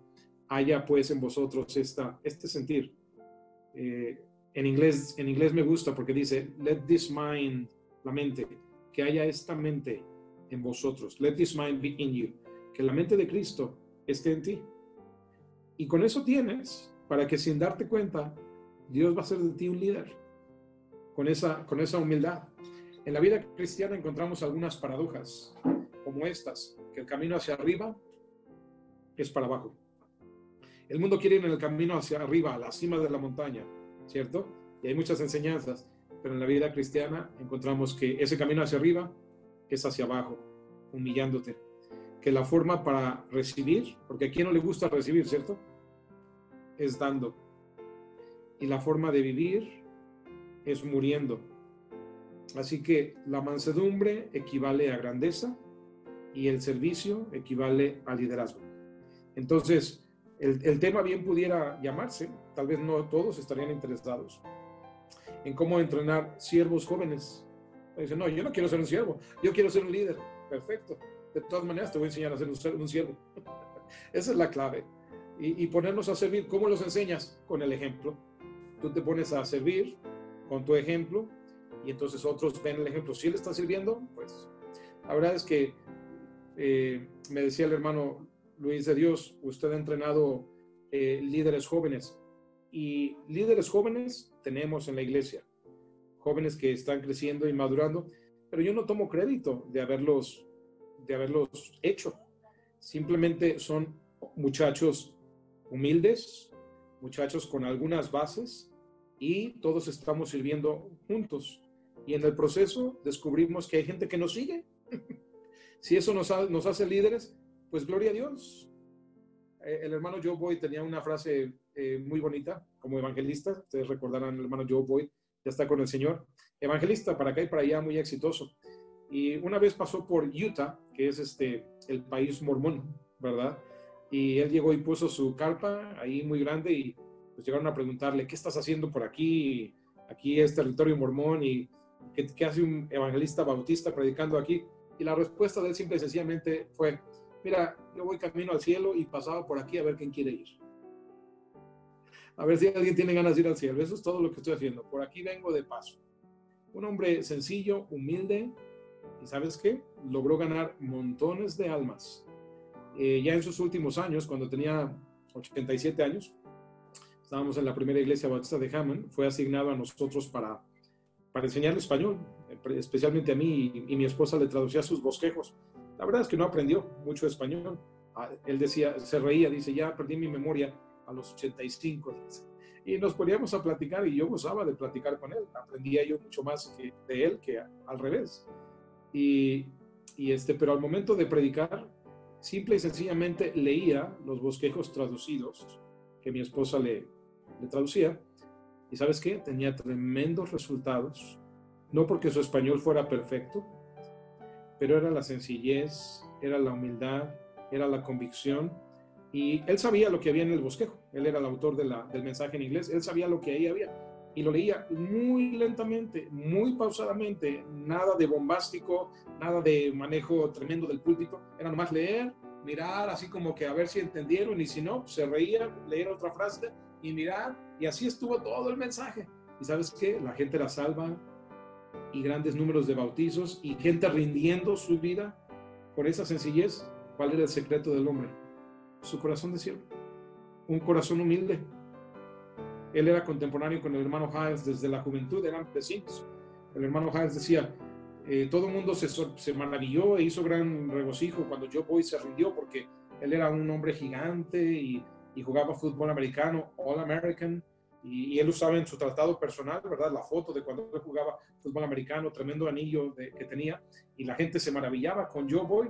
haya 0.50 0.86
pues 0.86 1.10
en 1.12 1.20
vosotros 1.20 1.76
esta, 1.78 2.20
este 2.24 2.48
sentir. 2.48 2.94
Eh, 3.74 4.20
en, 4.54 4.66
inglés, 4.66 5.16
en 5.18 5.30
inglés 5.30 5.54
me 5.54 5.64
gusta 5.64 5.96
porque 5.96 6.14
dice, 6.14 6.52
let 6.60 6.82
this 6.88 7.10
mind, 7.10 7.68
la 8.04 8.12
mente, 8.12 8.48
que 8.94 9.04
haya 9.04 9.26
esta 9.26 9.56
mente 9.56 10.04
en 10.50 10.62
vosotros. 10.62 11.20
Let 11.20 11.36
this 11.36 11.56
mind 11.56 11.82
be 11.82 11.96
in 11.98 12.14
you. 12.14 12.34
Que 12.74 12.84
la 12.84 12.94
mente 12.94 13.18
de 13.18 13.28
Cristo 13.28 13.78
esté 14.08 14.32
en 14.32 14.42
ti. 14.42 14.62
Y 15.78 15.88
con 15.88 16.04
eso 16.04 16.24
tienes 16.24 16.94
para 17.08 17.28
que 17.28 17.38
sin 17.38 17.60
darte 17.60 17.88
cuenta, 17.88 18.34
Dios 18.90 19.16
va 19.18 19.22
a 19.22 19.26
ser 19.26 19.40
de 19.40 19.54
ti 19.54 19.68
un 19.68 19.80
líder. 19.80 20.16
Con 21.16 21.28
esa, 21.28 21.66
con 21.66 21.80
esa 21.80 21.98
humildad. 21.98 22.48
En 23.06 23.14
la 23.14 23.20
vida 23.20 23.44
cristiana 23.56 23.98
encontramos 23.98 24.44
algunas 24.44 24.78
paradojas 24.78 25.56
como 26.06 26.26
estas, 26.26 26.78
que 26.94 27.02
el 27.02 27.06
camino 27.06 27.36
hacia 27.36 27.56
arriba 27.56 27.96
es 29.18 29.30
para 29.30 29.46
abajo 29.46 29.76
el 30.94 31.00
mundo 31.00 31.18
quiere 31.18 31.38
ir 31.38 31.46
en 31.46 31.52
el 31.52 31.58
camino 31.58 31.98
hacia 31.98 32.20
arriba, 32.20 32.54
a 32.54 32.60
la 32.60 32.72
cima 32.72 33.00
de 33.00 33.10
la 33.10 33.18
montaña, 33.18 33.66
¿cierto? 34.06 34.48
Y 34.84 34.88
hay 34.88 34.96
muchas 34.96 35.20
enseñanzas, 35.22 35.90
pero 36.24 36.34
en 36.34 36.40
la 36.40 36.46
vida 36.46 36.72
cristiana 36.72 37.30
encontramos 37.38 37.94
que 37.94 38.24
ese 38.24 38.38
camino 38.38 38.64
hacia 38.64 38.80
arriba 38.80 39.12
es 39.70 39.86
hacia 39.86 40.06
abajo, 40.06 40.40
humillándote. 40.94 41.58
Que 42.22 42.32
la 42.32 42.46
forma 42.46 42.86
para 42.86 43.26
recibir, 43.30 43.98
porque 44.08 44.26
a 44.26 44.32
quién 44.32 44.48
no 44.48 44.54
le 44.54 44.60
gusta 44.60 44.88
recibir, 44.88 45.28
¿cierto? 45.28 45.60
Es 46.78 46.98
dando. 46.98 47.36
Y 48.62 48.68
la 48.68 48.80
forma 48.80 49.12
de 49.12 49.22
vivir 49.22 49.84
es 50.64 50.86
muriendo. 50.86 51.42
Así 52.56 52.82
que 52.82 53.16
la 53.26 53.42
mansedumbre 53.42 54.30
equivale 54.32 54.94
a 54.94 54.98
grandeza 54.98 55.58
y 56.34 56.48
el 56.48 56.62
servicio 56.62 57.28
equivale 57.34 58.02
a 58.06 58.16
liderazgo. 58.16 58.62
Entonces, 59.36 60.08
el, 60.40 60.80
tema 60.80 61.02
bien 61.02 61.24
pudiera 61.24 61.82
llamarse, 61.82 62.30
tal 62.56 62.68
vez 62.68 62.80
no 62.80 63.06
todos 63.06 63.40
estarían 63.40 63.72
interesados, 63.72 64.42
en 65.46 65.54
cómo 65.54 65.80
entrenar 65.80 66.36
siervos 66.38 66.86
jóvenes. 66.86 67.46
Dicen, 67.98 68.18
no, 68.18 68.28
yo 68.28 68.44
no 68.44 68.52
quiero 68.52 68.68
ser 68.68 68.80
un 68.80 68.88
siervo, 68.88 69.20
yo 69.42 69.52
quiero 69.54 69.70
ser 69.70 69.84
un 69.84 69.92
líder. 69.92 70.18
Perfecto. 70.50 70.98
De 71.34 71.42
todas 71.42 71.66
maneras, 71.66 71.92
te 71.92 71.98
voy 71.98 72.06
a 72.06 72.10
enseñar 72.10 72.34
a 72.34 72.38
ser 72.38 72.50
un, 72.50 72.88
siervo. 72.88 73.18
Esa 74.14 74.32
es 74.32 74.38
la 74.38 74.50
clave. 74.50 74.84
Y, 75.40 75.64
y, 75.64 75.68
ponernos 75.68 76.10
a 76.10 76.16
servir, 76.16 76.48
¿cómo 76.48 76.70
los 76.70 76.82
enseñas? 76.82 77.40
Con 77.48 77.62
el 77.62 77.74
ejemplo. 77.74 78.16
Tú 78.82 78.92
te 78.92 79.02
pones 79.02 79.34
a 79.34 79.44
servir 79.46 79.98
con 80.48 80.64
tu 80.64 80.76
ejemplo 80.76 81.28
y 81.86 81.92
entonces 81.92 82.24
otros 82.26 82.62
ven 82.62 82.78
el 82.78 82.88
ejemplo. 82.88 83.14
Si 83.14 83.28
él 83.28 83.34
está 83.34 83.54
sirviendo, 83.54 84.02
pues 84.16 84.48
la 85.08 85.16
verdad 85.16 85.36
es 85.36 85.44
que 85.44 85.74
eh, 86.58 87.08
me 87.30 87.42
decía 87.42 87.66
el 87.66 87.74
hermano 87.74 88.28
Luis 88.60 88.86
de 88.86 88.96
Dios, 88.96 89.36
usted 89.42 89.72
ha 89.72 89.76
entrenado 89.76 90.46
eh, 90.92 91.20
líderes 91.24 91.68
jóvenes 91.68 92.18
y 92.72 93.18
líderes 93.28 93.70
jóvenes 93.70 94.33
tenemos 94.44 94.88
en 94.88 94.96
la 94.96 95.02
iglesia, 95.02 95.44
jóvenes 96.20 96.56
que 96.56 96.72
están 96.72 97.02
creciendo 97.02 97.48
y 97.48 97.54
madurando, 97.54 98.10
pero 98.50 98.62
yo 98.62 98.74
no 98.74 98.86
tomo 98.86 99.10
crédito 99.10 99.68
de 99.72 99.82
haberlos, 99.82 100.46
de 101.08 101.16
haberlos 101.16 101.80
hecho. 101.82 102.14
Simplemente 102.80 103.58
son 103.60 103.96
muchachos 104.36 105.16
humildes, 105.70 106.52
muchachos 107.02 107.48
con 107.48 107.66
algunas 107.66 108.12
bases 108.12 108.72
y 109.18 109.60
todos 109.60 109.88
estamos 109.88 110.30
sirviendo 110.30 110.92
juntos. 111.08 111.62
Y 112.06 112.14
en 112.14 112.24
el 112.24 112.36
proceso 112.36 113.00
descubrimos 113.04 113.68
que 113.68 113.78
hay 113.78 113.86
gente 113.86 114.08
que 114.08 114.18
nos 114.18 114.34
sigue. 114.34 114.66
si 115.80 115.96
eso 115.96 116.14
nos, 116.14 116.30
nos 116.50 116.66
hace 116.66 116.86
líderes, 116.86 117.36
pues 117.72 117.86
gloria 117.88 118.12
a 118.12 118.14
Dios. 118.14 118.70
Eh, 119.66 119.80
el 119.84 119.94
hermano 119.94 120.18
Joe 120.22 120.36
Boyd 120.36 120.60
tenía 120.60 120.84
una 120.84 121.02
frase 121.02 121.54
eh, 121.74 121.98
muy 122.06 122.20
bonita 122.20 122.68
como 122.84 123.00
evangelista. 123.00 123.52
Ustedes 123.52 123.88
recordarán, 123.88 124.36
el 124.36 124.42
hermano 124.42 124.66
Joe 124.68 124.84
Boyd 124.84 125.08
ya 125.44 125.50
está 125.50 125.68
con 125.68 125.80
el 125.80 125.88
Señor. 125.88 126.28
Evangelista 126.60 127.18
para 127.18 127.32
acá 127.32 127.42
y 127.42 127.48
para 127.48 127.62
allá, 127.62 127.82
muy 127.82 127.98
exitoso. 127.98 128.52
Y 129.10 129.38
una 129.38 129.58
vez 129.58 129.74
pasó 129.74 130.06
por 130.06 130.26
Utah, 130.26 130.78
que 130.94 131.08
es 131.08 131.18
este, 131.18 131.66
el 131.88 132.04
país 132.04 132.42
mormón, 132.42 132.84
¿verdad? 133.20 133.58
Y 134.12 134.40
él 134.40 134.52
llegó 134.52 134.74
y 134.74 134.78
puso 134.78 135.08
su 135.08 135.36
carpa 135.36 135.96
ahí 136.00 136.24
muy 136.24 136.40
grande 136.42 136.74
y 136.74 136.96
pues 137.34 137.48
llegaron 137.48 137.68
a 137.68 137.74
preguntarle, 137.74 138.28
¿qué 138.28 138.36
estás 138.36 138.58
haciendo 138.58 138.92
por 138.92 139.04
aquí? 139.04 139.74
Aquí 140.10 140.40
es 140.40 140.54
territorio 140.54 140.98
mormón 140.98 141.42
y 141.42 141.70
¿qué, 142.14 142.28
qué 142.28 142.46
hace 142.46 142.62
un 142.62 142.88
evangelista 142.92 143.44
bautista 143.44 143.96
predicando 143.96 144.38
aquí? 144.38 144.64
Y 145.00 145.04
la 145.04 145.16
respuesta 145.16 145.62
de 145.62 145.70
él 145.70 145.76
simple 145.76 145.96
y 145.96 146.00
sencillamente 146.00 146.68
fue, 146.74 147.00
mira, 147.44 147.78
yo 147.96 148.04
voy 148.04 148.18
camino 148.18 148.52
al 148.52 148.60
cielo 148.60 148.94
y 148.94 149.06
pasaba 149.06 149.48
por 149.48 149.58
aquí 149.58 149.78
a 149.78 149.84
ver 149.84 149.96
quién 149.96 150.12
quiere 150.12 150.32
ir. 150.32 150.63
A 152.38 152.46
ver 152.46 152.58
si 152.58 152.68
alguien 152.68 152.96
tiene 152.96 153.14
ganas 153.14 153.36
de 153.36 153.42
ir 153.42 153.48
al 153.48 153.58
cielo. 153.58 153.82
Eso 153.82 153.96
es 153.96 154.02
todo 154.02 154.22
lo 154.22 154.32
que 154.32 154.38
estoy 154.38 154.54
haciendo. 154.54 154.84
Por 154.84 155.02
aquí 155.02 155.22
vengo 155.22 155.52
de 155.52 155.64
paso. 155.64 155.98
Un 156.74 156.86
hombre 156.86 157.22
sencillo, 157.24 157.86
humilde, 157.92 158.52
y 159.22 159.28
¿sabes 159.28 159.58
qué? 159.58 159.82
Logró 160.10 160.38
ganar 160.38 160.76
montones 160.80 161.56
de 161.58 161.70
almas. 161.70 162.26
Eh, 162.98 163.22
ya 163.24 163.34
en 163.34 163.44
sus 163.44 163.60
últimos 163.60 163.98
años, 163.98 164.26
cuando 164.26 164.50
tenía 164.50 164.92
87 165.34 166.04
años, 166.04 166.34
estábamos 167.22 167.58
en 167.58 167.66
la 167.66 167.76
primera 167.76 168.00
iglesia 168.00 168.30
bautista 168.30 168.58
de 168.58 168.76
Hammond, 168.76 169.10
fue 169.12 169.28
asignado 169.28 169.70
a 169.70 169.76
nosotros 169.76 170.28
para, 170.28 170.64
para 171.32 171.46
enseñar 171.46 171.78
español, 171.78 172.18
especialmente 172.76 173.32
a 173.32 173.36
mí, 173.36 173.72
y, 173.74 173.94
y 173.94 173.96
mi 173.96 174.06
esposa 174.06 174.38
le 174.38 174.48
traducía 174.48 174.82
sus 174.82 175.02
bosquejos 175.02 175.56
la 175.98 176.06
verdad 176.06 176.22
es 176.22 176.28
que 176.28 176.38
no 176.38 176.44
aprendió 176.44 176.86
mucho 177.06 177.28
español. 177.28 177.80
Ah, 178.16 178.30
él 178.46 178.60
decía, 178.60 179.00
se 179.00 179.20
reía, 179.20 179.50
dice, 179.50 179.74
ya 179.74 179.96
perdí 179.96 180.18
mi 180.18 180.28
memoria 180.28 180.74
a 181.08 181.14
los 181.14 181.34
85. 181.34 182.16
Y 182.86 182.98
nos 182.98 183.14
poníamos 183.14 183.54
a 183.54 183.64
platicar 183.64 184.06
y 184.08 184.16
yo 184.16 184.28
gozaba 184.28 184.66
de 184.66 184.74
platicar 184.74 185.20
con 185.20 185.32
él. 185.32 185.46
Aprendía 185.54 186.06
yo 186.06 186.20
mucho 186.20 186.44
más 186.44 186.74
que 186.78 186.94
de 187.08 187.24
él 187.24 187.40
que 187.40 187.60
al 187.60 188.00
revés. 188.00 188.46
Y, 189.14 189.68
y 190.18 190.32
este, 190.32 190.54
pero 190.56 190.74
al 190.74 190.80
momento 190.80 191.16
de 191.16 191.26
predicar, 191.26 191.88
simple 192.40 192.76
y 192.76 192.80
sencillamente 192.80 193.54
leía 193.56 194.14
los 194.26 194.42
bosquejos 194.42 194.92
traducidos 194.92 195.80
que 196.22 196.32
mi 196.32 196.42
esposa 196.42 196.80
le, 196.80 197.08
le 197.62 197.68
traducía. 197.68 198.20
Y 198.92 198.98
sabes 198.98 199.22
qué? 199.22 199.38
Tenía 199.38 199.76
tremendos 199.76 200.52
resultados. 200.52 201.40
No 201.92 202.06
porque 202.06 202.32
su 202.32 202.40
español 202.40 202.80
fuera 202.80 203.08
perfecto, 203.08 203.64
pero 204.80 204.98
era 204.98 205.12
la 205.12 205.22
sencillez, 205.22 206.24
era 206.42 206.58
la 206.58 206.74
humildad, 206.74 207.30
era 207.72 207.88
la 207.88 208.04
convicción. 208.04 208.74
Y 209.34 209.64
él 209.66 209.80
sabía 209.80 210.12
lo 210.12 210.20
que 210.20 210.30
había 210.30 210.44
en 210.44 210.52
el 210.52 210.62
bosquejo. 210.62 210.96
Él 211.12 211.26
era 211.26 211.40
el 211.40 211.46
autor 211.46 211.76
de 211.76 211.86
la, 211.86 212.04
del 212.04 212.24
mensaje 212.24 212.56
en 212.56 212.64
inglés. 212.64 212.90
Él 212.90 213.02
sabía 213.02 213.28
lo 213.28 213.42
que 213.42 213.52
ahí 213.52 213.68
había. 213.68 213.92
Y 214.36 214.44
lo 214.44 214.52
leía 214.52 214.88
muy 214.92 215.58
lentamente, 215.58 216.28
muy 216.30 216.76
pausadamente. 216.76 217.66
Nada 217.72 218.16
de 218.16 218.28
bombástico, 218.28 219.12
nada 219.42 219.60
de 219.60 219.92
manejo 219.92 220.52
tremendo 220.52 220.86
del 220.86 221.02
púlpito. 221.02 221.42
Era 221.60 221.72
nomás 221.72 221.92
leer, 221.92 222.32
mirar, 222.64 223.10
así 223.10 223.28
como 223.28 223.56
que 223.56 223.66
a 223.66 223.74
ver 223.74 223.88
si 223.88 224.00
entendieron. 224.00 224.62
Y 224.62 224.68
si 224.68 224.84
no, 224.84 225.08
se 225.08 225.26
reía, 225.26 225.68
leer 225.88 226.10
otra 226.10 226.32
frase 226.32 226.70
y 227.02 227.12
mirar. 227.12 227.58
Y 227.80 227.88
así 227.88 228.06
estuvo 228.06 228.40
todo 228.40 228.70
el 228.70 228.78
mensaje. 228.78 229.28
Y 229.60 229.66
sabes 229.66 229.90
qué? 230.00 230.20
La 230.22 230.34
gente 230.34 230.58
era 230.58 230.70
salva 230.70 231.18
y 232.12 232.22
grandes 232.22 232.56
números 232.56 232.86
de 232.86 232.94
bautizos 232.94 233.60
y 233.64 233.74
gente 233.76 234.08
rindiendo 234.10 234.78
su 234.78 235.00
vida 235.00 235.36
por 235.96 236.06
esa 236.06 236.24
sencillez. 236.24 236.88
¿Cuál 237.18 237.34
era 237.34 237.42
el 237.42 237.50
secreto 237.50 237.92
del 237.92 238.08
hombre? 238.08 238.43
Su 239.04 239.20
corazón 239.20 239.54
de 239.54 239.60
siervo. 239.60 239.82
Un 240.68 240.80
corazón 240.80 241.22
humilde. 241.22 241.60
Él 242.94 243.08
era 243.08 243.24
contemporáneo 243.24 243.82
con 243.82 243.94
el 243.96 244.02
hermano 244.02 244.32
Hiles 244.34 244.66
desde 244.66 244.88
la 244.88 245.02
juventud, 245.02 245.46
eran 245.46 245.68
vecinos. 245.72 246.26
El 246.74 246.86
hermano 246.86 247.12
Hiles 247.14 247.36
decía, 247.36 247.76
eh, 248.26 248.48
todo 248.50 248.68
el 248.68 248.74
mundo 248.74 248.96
se, 248.96 249.08
se 249.08 249.54
maravilló 249.54 250.18
e 250.18 250.24
hizo 250.24 250.44
gran 250.44 250.90
regocijo 250.90 251.44
cuando 251.48 251.68
Joe 251.72 251.84
Boy 251.84 252.04
se 252.04 252.18
rindió 252.18 252.56
porque 252.56 252.88
él 253.22 253.34
era 253.34 253.50
un 253.50 253.70
hombre 253.70 253.94
gigante 253.94 254.58
y, 254.64 255.06
y 255.36 255.44
jugaba 255.44 255.76
fútbol 255.76 256.10
americano, 256.10 256.72
All 256.78 257.00
American, 257.00 257.64
y, 258.04 258.38
él 258.38 258.50
usaba 258.50 258.78
en 258.78 258.86
su 258.86 258.98
tratado 258.98 259.40
personal, 259.40 259.82
¿verdad? 259.84 260.12
La 260.12 260.22
foto 260.22 260.52
de 260.52 260.62
cuando 260.62 260.90
él 260.94 261.02
jugaba 261.02 261.38
fútbol 261.62 261.84
americano, 261.84 262.32
tremendo 262.32 262.68
anillo 262.68 263.14
que 263.16 263.46
tenía, 263.46 263.82
y 264.18 264.26
la 264.26 264.36
gente 264.36 264.60
se 264.60 264.72
maravillaba 264.72 265.30
con 265.30 265.50
Joe 265.50 265.66
Boy. 265.66 265.90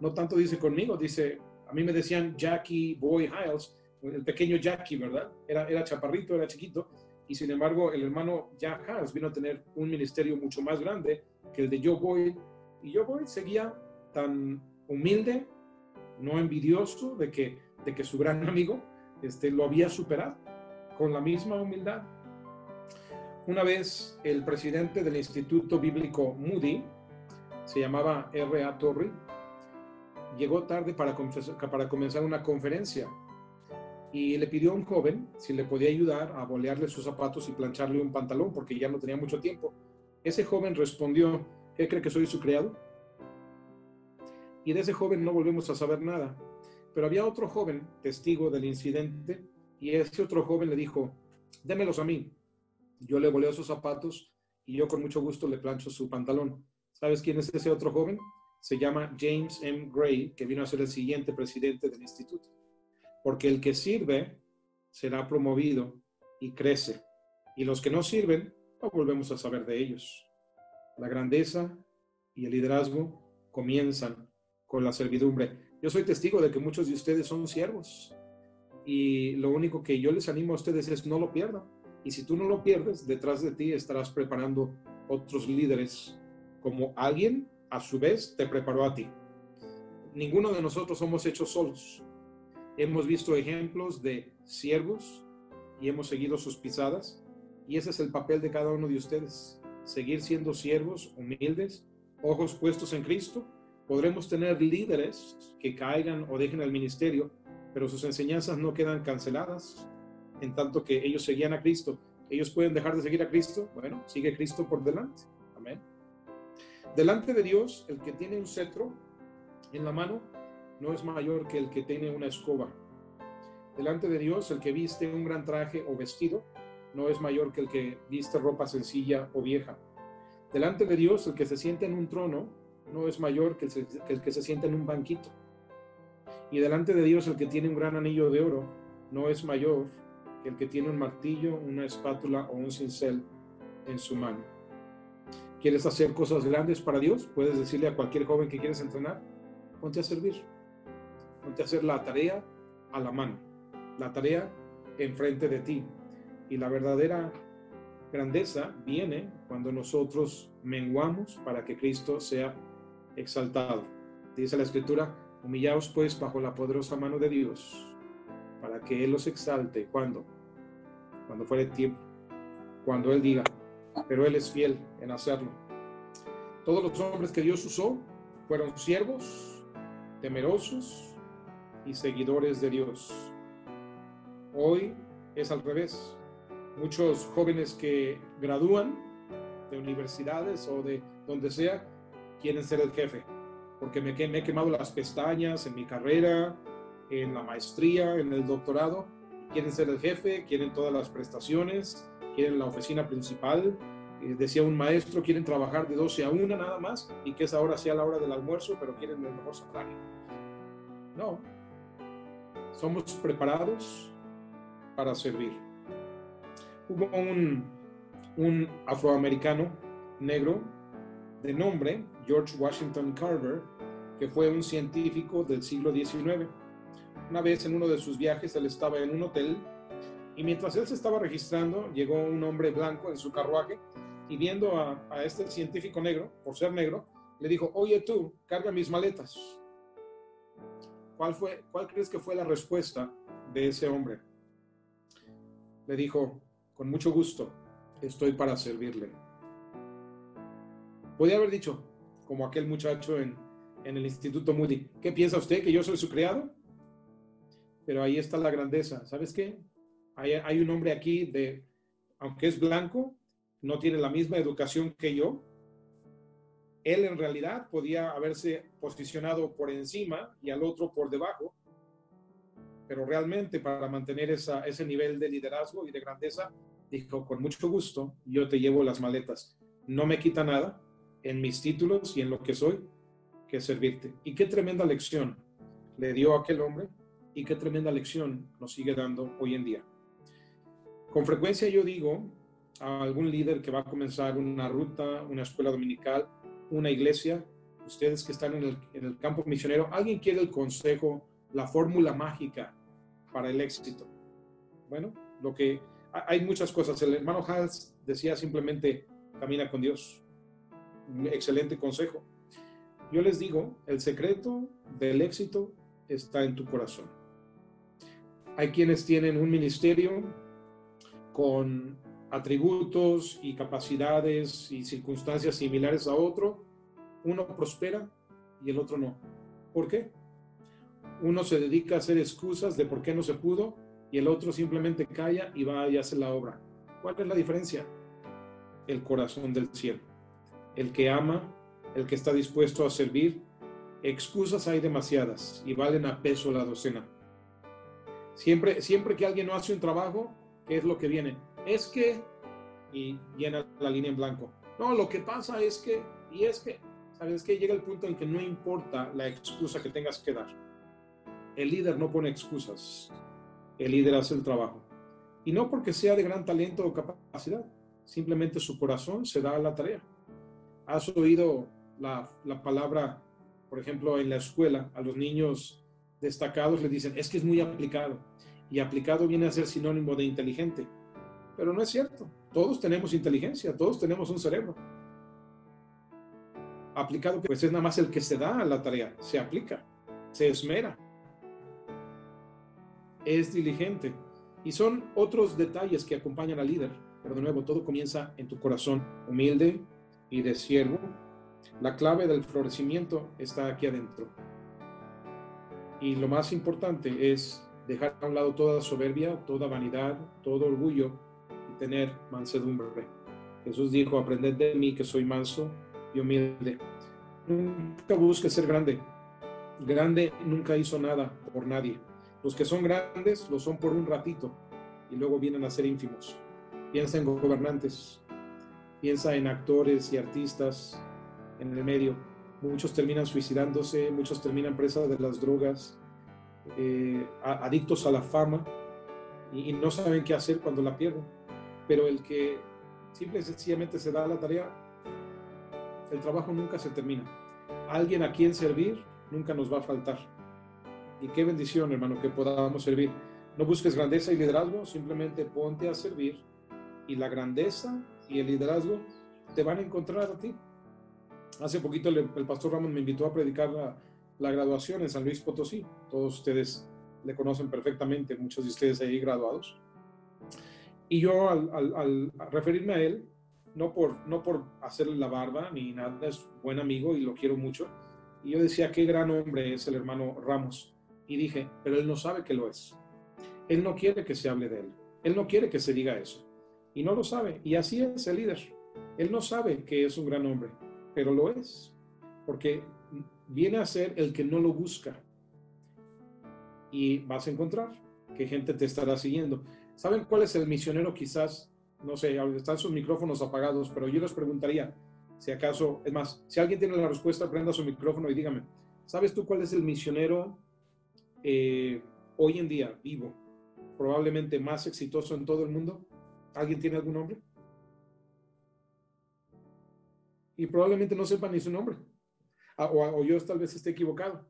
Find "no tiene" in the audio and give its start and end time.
263.62-263.98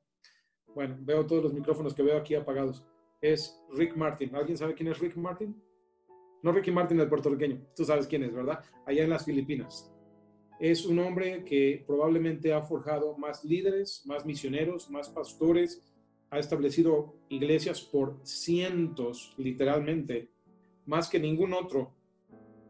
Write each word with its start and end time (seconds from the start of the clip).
Bueno, 0.75 0.97
veo 1.01 1.27
todos 1.27 1.43
los 1.43 1.55
micrófonos 1.55 1.95
que 1.95 2.03
veo 2.03 2.19
aquí 2.19 2.35
apagados 2.35 2.85
es 3.21 3.61
Rick 3.73 3.97
Martin. 3.97 4.37
¿Alguien 4.37 4.57
sabe 4.57 4.75
quién 4.75 4.89
es 4.89 4.99
Rick 4.99 5.17
Martin? 5.17 5.61
No 6.43 6.53
Ricky 6.53 6.71
Martin 6.71 7.01
el 7.01 7.09
puertorriqueño, 7.09 7.61
tú 7.75 7.85
sabes 7.85 8.07
quién 8.07 8.23
es, 8.23 8.33
¿verdad? 8.33 8.63
Allá 8.87 9.03
en 9.03 9.11
las 9.11 9.25
Filipinas. 9.25 9.93
Es 10.61 10.87
un 10.87 10.99
hombre 11.01 11.45
que 11.45 11.83
probablemente 11.87 12.53
ha 12.53 12.63
forjado 12.63 13.17
más 13.17 13.45
líderes, 13.45 14.03
más 14.07 14.25
misioneros, 14.25 14.89
más 14.91 15.09
pastores, 15.09 15.83
ha 16.31 16.39
establecido 16.39 17.15
iglesias 17.29 17.81
por 17.83 18.21
cientos, 18.23 19.35
literalmente, 19.37 20.31
más 20.87 21.09
que 21.09 21.19
ningún 21.19 21.55
otro. 21.55 21.95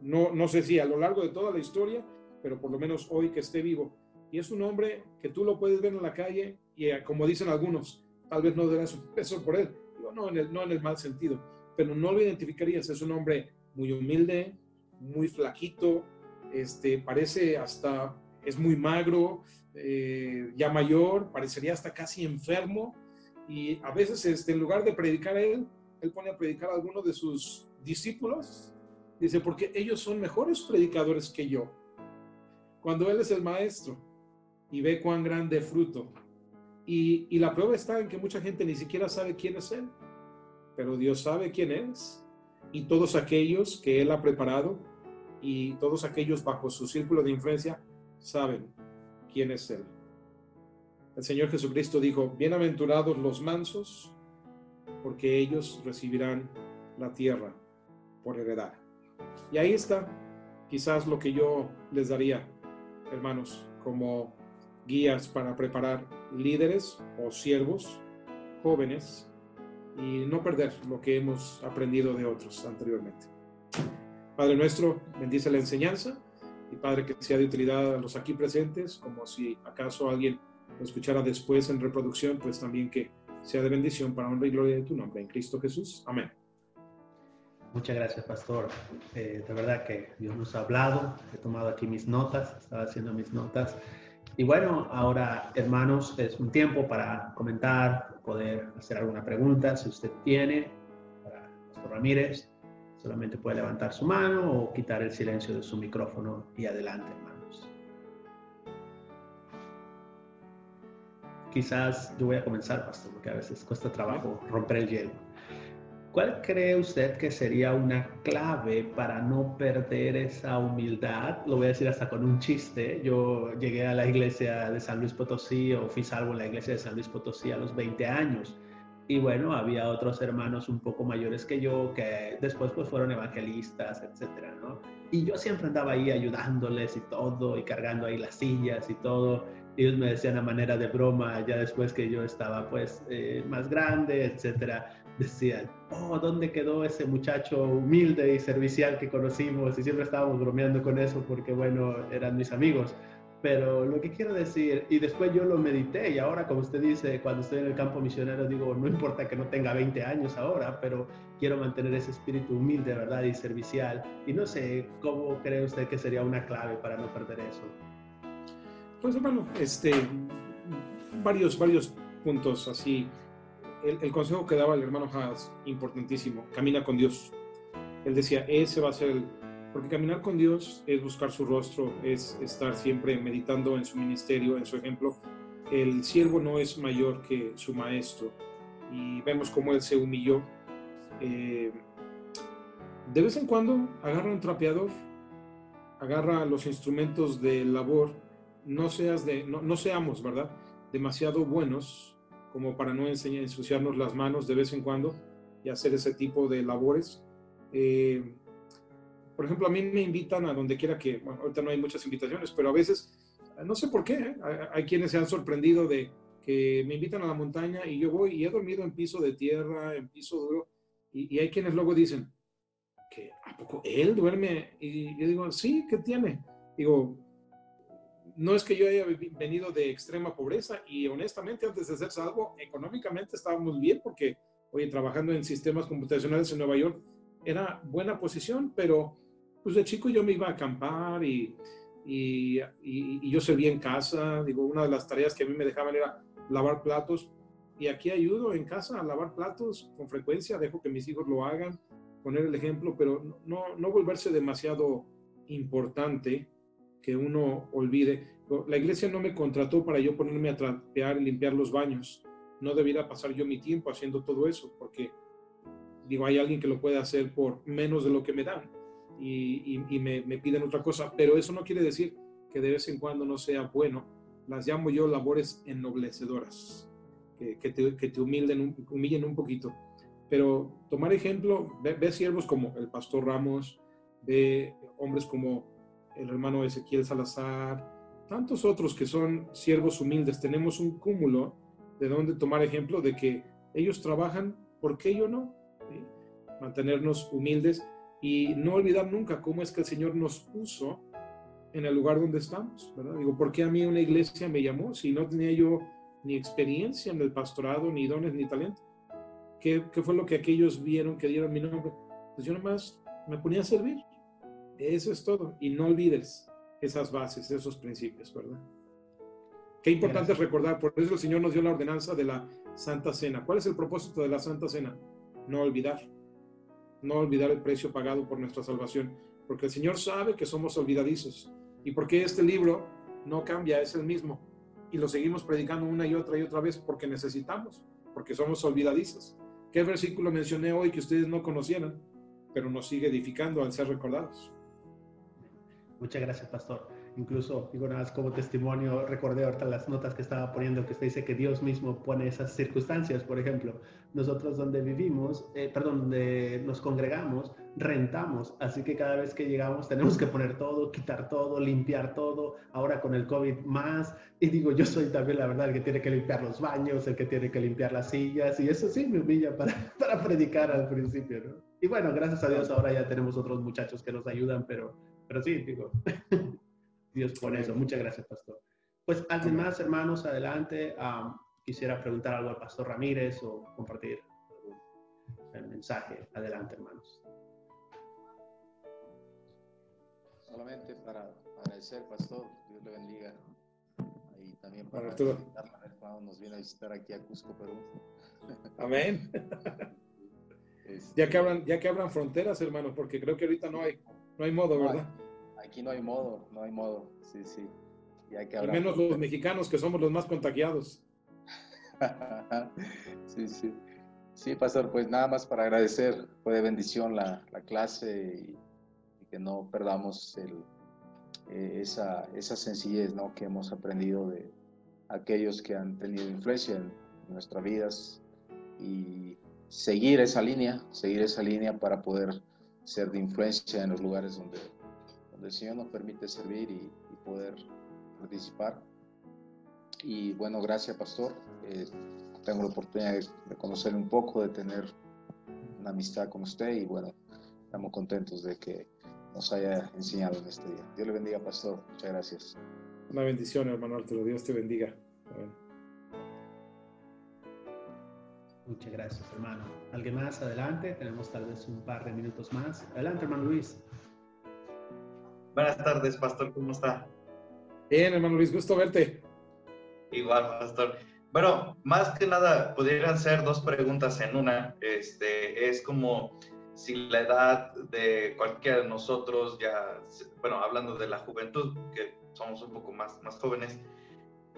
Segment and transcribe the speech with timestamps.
[0.00, 2.04] No, no sé si a lo largo de toda la historia,
[2.42, 3.97] pero por lo menos hoy que esté vivo.
[4.30, 7.26] Y es un hombre que tú lo puedes ver en la calle y eh, como
[7.26, 9.74] dicen algunos, tal vez no darás un peso por él,
[10.14, 11.42] no en, el, no en el mal sentido,
[11.76, 12.88] pero no lo identificarías.
[12.90, 14.54] Es un hombre muy humilde,
[15.00, 16.04] muy flaquito,
[16.52, 22.94] este, parece hasta, es muy magro, eh, ya mayor, parecería hasta casi enfermo.
[23.48, 25.66] Y a veces, este, en lugar de predicar a él,
[26.00, 28.72] él pone a predicar a algunos de sus discípulos.
[29.18, 31.72] Dice, porque ellos son mejores predicadores que yo.
[32.80, 34.07] Cuando él es el maestro
[34.70, 36.08] y ve cuán grande fruto.
[36.86, 39.88] Y, y la prueba está en que mucha gente ni siquiera sabe quién es él,
[40.76, 42.24] pero Dios sabe quién es.
[42.72, 44.78] Y todos aquellos que él ha preparado
[45.40, 47.80] y todos aquellos bajo su círculo de influencia
[48.18, 48.66] saben
[49.32, 49.84] quién es Él.
[51.16, 54.12] El Señor Jesucristo dijo, bienaventurados los mansos,
[55.02, 56.48] porque ellos recibirán
[56.98, 57.54] la tierra
[58.22, 58.74] por heredad.
[59.52, 60.08] Y ahí está
[60.68, 62.46] quizás lo que yo les daría,
[63.12, 64.36] hermanos, como
[64.88, 66.04] guías para preparar
[66.36, 68.00] líderes o siervos
[68.62, 69.30] jóvenes
[69.96, 73.26] y no perder lo que hemos aprendido de otros anteriormente.
[74.36, 76.18] Padre nuestro, bendice la enseñanza
[76.72, 80.40] y Padre que sea de utilidad a los aquí presentes, como si acaso alguien
[80.78, 83.10] lo escuchara después en reproducción, pues también que
[83.42, 86.02] sea de bendición para honra y gloria de tu nombre, en Cristo Jesús.
[86.06, 86.30] Amén.
[87.74, 88.68] Muchas gracias, pastor.
[89.14, 91.16] Eh, de verdad que Dios nos ha hablado.
[91.34, 93.76] He tomado aquí mis notas, estaba haciendo mis notas.
[94.38, 100.12] Y bueno, ahora, hermanos, es un tiempo para comentar, poder hacer alguna pregunta, si usted
[100.22, 100.70] tiene,
[101.24, 102.48] para Pastor Ramírez.
[103.02, 107.68] Solamente puede levantar su mano o quitar el silencio de su micrófono y adelante, hermanos.
[111.52, 115.27] Quizás yo voy a comenzar, pastor, porque a veces cuesta trabajo romper el hielo.
[116.12, 121.38] ¿Cuál cree usted que sería una clave para no perder esa humildad?
[121.46, 123.00] Lo voy a decir hasta con un chiste.
[123.04, 126.74] Yo llegué a la iglesia de San Luis Potosí o fui salvo en la iglesia
[126.74, 128.56] de San Luis Potosí a los 20 años
[129.10, 134.02] y bueno, había otros hermanos un poco mayores que yo que después pues fueron evangelistas,
[134.02, 134.82] etcétera, ¿no?
[135.10, 139.46] Y yo siempre andaba ahí ayudándoles y todo, y cargando ahí las sillas y todo.
[139.78, 143.70] Ellos me decían a manera de broma, ya después que yo estaba pues eh, más
[143.70, 149.78] grande, etcétera, decían, oh, ¿dónde quedó ese muchacho humilde y servicial que conocimos?
[149.78, 152.94] Y siempre estábamos bromeando con eso porque, bueno, eran mis amigos.
[153.40, 157.20] Pero lo que quiero decir, y después yo lo medité, y ahora, como usted dice,
[157.20, 160.80] cuando estoy en el campo misionero, digo, no importa que no tenga 20 años ahora,
[160.80, 161.06] pero
[161.38, 163.22] quiero mantener ese espíritu humilde, ¿verdad?
[163.22, 164.02] Y servicial.
[164.26, 167.62] Y no sé, ¿cómo cree usted que sería una clave para no perder eso?
[169.00, 169.92] Pues hermano, este,
[171.22, 171.94] varios, varios
[172.24, 173.06] puntos así.
[173.84, 177.32] El, consejo que daba el hermano Haas, importantísimo, camina con Dios.
[178.04, 179.24] Él decía, ese va a ser el,
[179.72, 184.56] porque caminar con Dios es buscar su rostro, es estar siempre meditando en su ministerio,
[184.56, 185.16] en su ejemplo.
[185.70, 188.32] El siervo no es mayor que su maestro
[188.90, 190.42] y vemos cómo él se humilló.
[191.20, 191.70] Eh,
[193.12, 194.90] de vez en cuando agarra un trapeador,
[196.00, 198.12] agarra los instrumentos de labor,
[198.64, 200.50] no, seas de, no, seamos, ¿verdad?
[200.92, 202.16] Demasiado buenos
[202.52, 205.14] como para no ensuciarnos las manos de vez en cuando
[205.64, 207.22] y hacer ese tipo de labores.
[207.72, 208.34] Eh,
[209.36, 212.04] por ejemplo, a mí me invitan a donde quiera que, bueno, ahorita no hay muchas
[212.04, 213.12] invitaciones, pero a veces,
[213.64, 214.36] no sé por qué, ¿eh?
[214.72, 216.10] hay, quienes se han sorprendido de
[216.42, 219.34] que me invitan a la montaña y yo voy y he dormido en piso de
[219.34, 220.68] tierra, en piso duro,
[221.12, 222.32] y, hay quienes luego dicen,
[223.10, 224.70] que ¿a poco él duerme?
[224.80, 226.40] Y yo digo, sí, ¿qué tiene?
[226.76, 227.16] Digo,
[228.38, 229.04] no es que yo haya
[229.36, 234.38] venido de extrema pobreza y honestamente antes de ser salvo, económicamente estábamos bien porque,
[234.70, 237.02] oye, trabajando en sistemas computacionales en Nueva York,
[237.44, 239.16] era buena posición, pero
[239.64, 241.52] pues de chico yo me iba a acampar y,
[242.06, 244.44] y, y, yo servía en casa.
[244.44, 247.28] Digo, una de las tareas que a mí me dejaban era lavar platos.
[247.80, 251.44] Y aquí ayudo en casa a lavar platos con frecuencia, dejo que mis hijos lo
[251.44, 251.78] hagan,
[252.22, 255.04] poner el ejemplo, pero no, no volverse demasiado
[255.48, 256.48] importante
[257.02, 258.28] que uno olvide.
[258.66, 262.22] La iglesia no me contrató para yo ponerme a trapear y limpiar los baños.
[262.60, 265.10] No debiera pasar yo mi tiempo haciendo todo eso, porque
[266.08, 268.70] digo, hay alguien que lo puede hacer por menos de lo que me dan
[269.20, 272.16] y, me, piden otra cosa, pero eso no quiere decir
[272.50, 274.04] que de vez en cuando no sea bueno.
[274.46, 276.90] Las llamo yo labores ennoblecedoras,
[277.38, 279.74] que, te, que te humilden, humillen un poquito.
[280.30, 283.80] Pero tomar ejemplo, ve, siervos como el pastor Ramos,
[284.22, 285.64] ve hombres como
[286.18, 287.98] el hermano Ezequiel Salazar,
[288.28, 290.40] tantos otros que son siervos humildes.
[290.40, 291.54] Tenemos un cúmulo
[291.98, 293.44] de dónde tomar ejemplo de que
[293.74, 295.54] ellos trabajan, ¿por qué yo no?
[296.60, 297.86] Mantenernos humildes
[298.20, 301.00] y no olvidar nunca cómo es que el Señor nos puso
[301.72, 303.16] en el lugar donde estamos, ¿verdad?
[303.16, 305.80] Digo, ¿por qué a mí una iglesia me llamó si no tenía yo
[306.24, 308.82] ni experiencia en el pastorado, ni dones, ni talento?
[309.60, 311.92] ¿Qué, qué fue lo que aquellos vieron que dieron mi nombre?
[312.34, 313.98] Pues yo nomás me ponía a servir.
[314.78, 315.56] Eso es todo.
[315.60, 316.48] Y no olvides
[316.80, 318.58] esas bases, esos principios, ¿verdad?
[319.82, 323.12] Qué importante es recordar, por eso el Señor nos dio la ordenanza de la Santa
[323.12, 323.44] Cena.
[323.44, 324.96] ¿Cuál es el propósito de la Santa Cena?
[325.46, 326.08] No olvidar.
[327.02, 329.16] No olvidar el precio pagado por nuestra salvación.
[329.46, 331.52] Porque el Señor sabe que somos olvidadizos.
[331.84, 332.86] Y porque este libro
[333.24, 334.40] no cambia, es el mismo.
[334.90, 339.36] Y lo seguimos predicando una y otra y otra vez porque necesitamos, porque somos olvidadizos.
[339.72, 342.00] ¿Qué versículo mencioné hoy que ustedes no conocieran?
[342.54, 344.50] Pero nos sigue edificando al ser recordados.
[346.00, 346.88] Muchas gracias, pastor.
[347.16, 351.06] Incluso, digo nada más como testimonio, recordé ahorita las notas que estaba poniendo, que usted
[351.06, 353.24] dice que Dios mismo pone esas circunstancias.
[353.24, 353.74] Por ejemplo,
[354.14, 358.54] nosotros donde vivimos, eh, perdón, donde nos congregamos, rentamos.
[358.60, 362.56] Así que cada vez que llegamos tenemos que poner todo, quitar todo, limpiar todo.
[362.72, 364.14] Ahora con el COVID más.
[364.38, 367.16] Y digo, yo soy también la verdad el que tiene que limpiar los baños, el
[367.16, 368.60] que tiene que limpiar las sillas.
[368.60, 371.68] Y eso sí me humilla para, para predicar al principio, ¿no?
[371.80, 374.94] Y bueno, gracias a Dios ahora ya tenemos otros muchachos que nos ayudan, pero,
[375.28, 375.92] pero sí, digo.
[377.14, 377.74] Dios por eso.
[377.74, 378.60] Muchas gracias, pastor.
[379.04, 380.96] Pues alguien más, hermanos, adelante.
[381.64, 384.18] quisiera preguntar algo al pastor Ramírez o compartir
[385.54, 386.26] algún mensaje.
[386.34, 387.22] Adelante, hermanos.
[390.48, 393.34] Solamente para agradecer, pastor, Dios le bendiga.
[394.38, 397.78] Y también para, para nos viene a visitar aquí a Cusco, Perú.
[398.78, 399.30] Amén.
[400.88, 404.00] Este, ya, que abran, ya que abran fronteras, hermanos, porque creo que ahorita no hay,
[404.38, 405.08] no hay modo, ¿verdad?
[405.62, 407.68] Aquí no hay modo, no hay modo, sí, sí.
[408.30, 411.02] Y, hay que menos los mexicanos que somos los más contagiados.
[413.26, 413.74] sí, sí.
[414.34, 418.56] Sí, pastor, pues nada más para agradecer, fue de bendición la, la clase y,
[419.28, 420.64] que no perdamos el,
[421.50, 423.34] eh, esa, esa, sencillez ¿no?
[423.34, 424.50] que hemos aprendido de
[425.08, 426.92] aquellos que han tenido influencia en
[427.28, 428.22] nuestras vidas
[428.78, 429.36] y
[429.68, 432.40] seguir esa línea, seguir esa línea para poder
[432.88, 434.58] ser de influencia en los lugares donde
[435.38, 436.90] donde el Señor nos permite servir y,
[437.24, 437.54] poder
[438.20, 438.80] participar.
[440.02, 441.34] Y bueno, gracias Pastor.
[441.64, 441.84] Eh,
[442.42, 444.84] tengo la oportunidad de, conocerle un poco, de tener
[445.78, 447.12] una amistad con usted y bueno,
[447.66, 448.86] estamos contentos de que
[449.34, 450.84] nos haya enseñado en este día.
[450.96, 451.84] Dios le bendiga, Pastor.
[451.90, 452.56] Muchas gracias.
[453.10, 454.24] Una bendición, hermano Arturo.
[454.24, 454.94] Dios te bendiga.
[458.68, 459.64] Muchas gracias, hermano.
[459.94, 460.42] ¿Alguien más?
[460.42, 460.92] Adelante.
[460.92, 462.86] Tenemos tal vez un par de minutos más.
[462.92, 463.82] Adelante, hermano Luis.
[465.54, 467.06] Buenas tardes, Pastor, ¿cómo está?
[467.88, 469.22] Bien, hermano Luis, gusto verte.
[470.12, 470.98] Igual, Pastor.
[471.32, 474.76] Bueno, más que nada, pudieran ser dos preguntas en una.
[474.82, 476.38] Este, es como
[476.74, 479.98] si la edad de cualquiera de nosotros, ya,
[480.42, 483.80] bueno, hablando de la juventud, que somos un poco más, más jóvenes,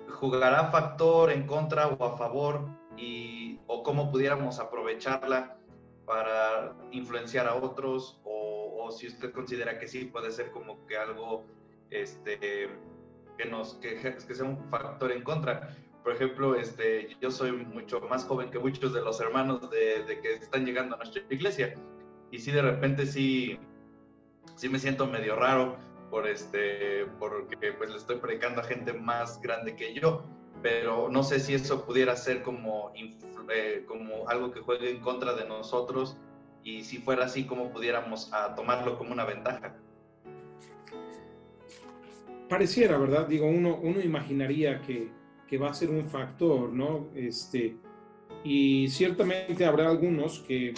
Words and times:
jugará 0.09 0.73
factor 0.73 1.31
en 1.31 1.47
contra 1.47 1.87
o 1.87 2.05
a 2.05 2.19
favor 2.19 2.80
y, 3.01 3.59
o 3.67 3.83
cómo 3.83 4.11
pudiéramos 4.11 4.59
aprovecharla 4.59 5.57
para 6.05 6.77
influenciar 6.93 7.47
a 7.47 7.55
otros 7.55 8.21
o, 8.25 8.91
si 8.91 9.07
usted 9.07 9.31
considera 9.33 9.79
que 9.79 9.87
sí 9.87 10.07
puede 10.07 10.33
ser 10.33 10.51
como 10.51 10.85
que 10.87 10.97
algo 10.97 11.45
este, 11.91 12.69
que, 13.39 13.45
nos, 13.49 13.75
que, 13.75 13.95
que 14.27 14.35
sea 14.35 14.45
un 14.45 14.69
factor 14.69 15.13
en 15.13 15.23
contra. 15.23 15.77
Por 16.03 16.15
ejemplo, 16.15 16.57
este, 16.57 17.17
yo 17.21 17.31
soy 17.31 17.53
mucho 17.53 18.01
más 18.01 18.25
joven 18.25 18.51
que 18.51 18.59
muchos 18.59 18.93
de 18.93 19.01
los 19.01 19.21
hermanos 19.21 19.71
de, 19.71 20.03
de 20.03 20.21
que 20.21 20.33
están 20.33 20.67
llegando 20.67 20.97
a 20.97 20.99
nuestra 20.99 21.23
iglesia 21.31 21.75
y 22.33 22.39
sí 22.39 22.51
de 22.51 22.63
repente 22.63 23.07
sí, 23.07 23.59
sí 24.57 24.69
me 24.69 24.79
siento 24.79 25.07
medio 25.07 25.37
raro 25.37 25.77
por 26.11 26.27
este, 26.27 27.07
porque 27.19 27.73
pues 27.73 27.91
le 27.91 27.97
estoy 27.97 28.17
predicando 28.17 28.61
a 28.61 28.65
gente 28.65 28.93
más 28.93 29.41
grande 29.41 29.77
que 29.77 29.95
yo, 29.95 30.25
pero 30.63 31.09
no 31.09 31.23
sé 31.23 31.41
si 31.41 31.55
eso 31.55 31.85
pudiera 31.85 32.17
ser 32.17 32.43
como 32.43 32.93
eh, 33.53 33.85
como 33.87 34.29
algo 34.29 34.51
que 34.53 34.61
juegue 34.61 34.91
en 34.91 35.01
contra 35.01 35.35
de 35.35 35.47
nosotros 35.47 36.17
y 36.63 36.85
si 36.85 36.99
fuera 36.99 37.25
así, 37.25 37.45
¿cómo 37.45 37.71
pudiéramos 37.71 38.33
a 38.33 38.55
tomarlo 38.55 38.99
como 38.99 39.13
una 39.13 39.25
ventaja? 39.25 39.77
Pareciera, 42.49 42.99
¿verdad? 42.99 43.27
Digo, 43.27 43.47
uno, 43.47 43.79
uno 43.83 44.01
imaginaría 44.01 44.81
que, 44.83 45.11
que 45.49 45.59
va 45.59 45.71
a 45.71 45.75
ser 45.75 45.91
un 45.91 46.07
factor, 46.09 46.71
¿no? 46.71 47.09
Este, 47.15 47.77
y 48.45 48.89
ciertamente 48.89 49.65
habrá 49.65 49.89
algunos 49.89 50.41
que, 50.41 50.75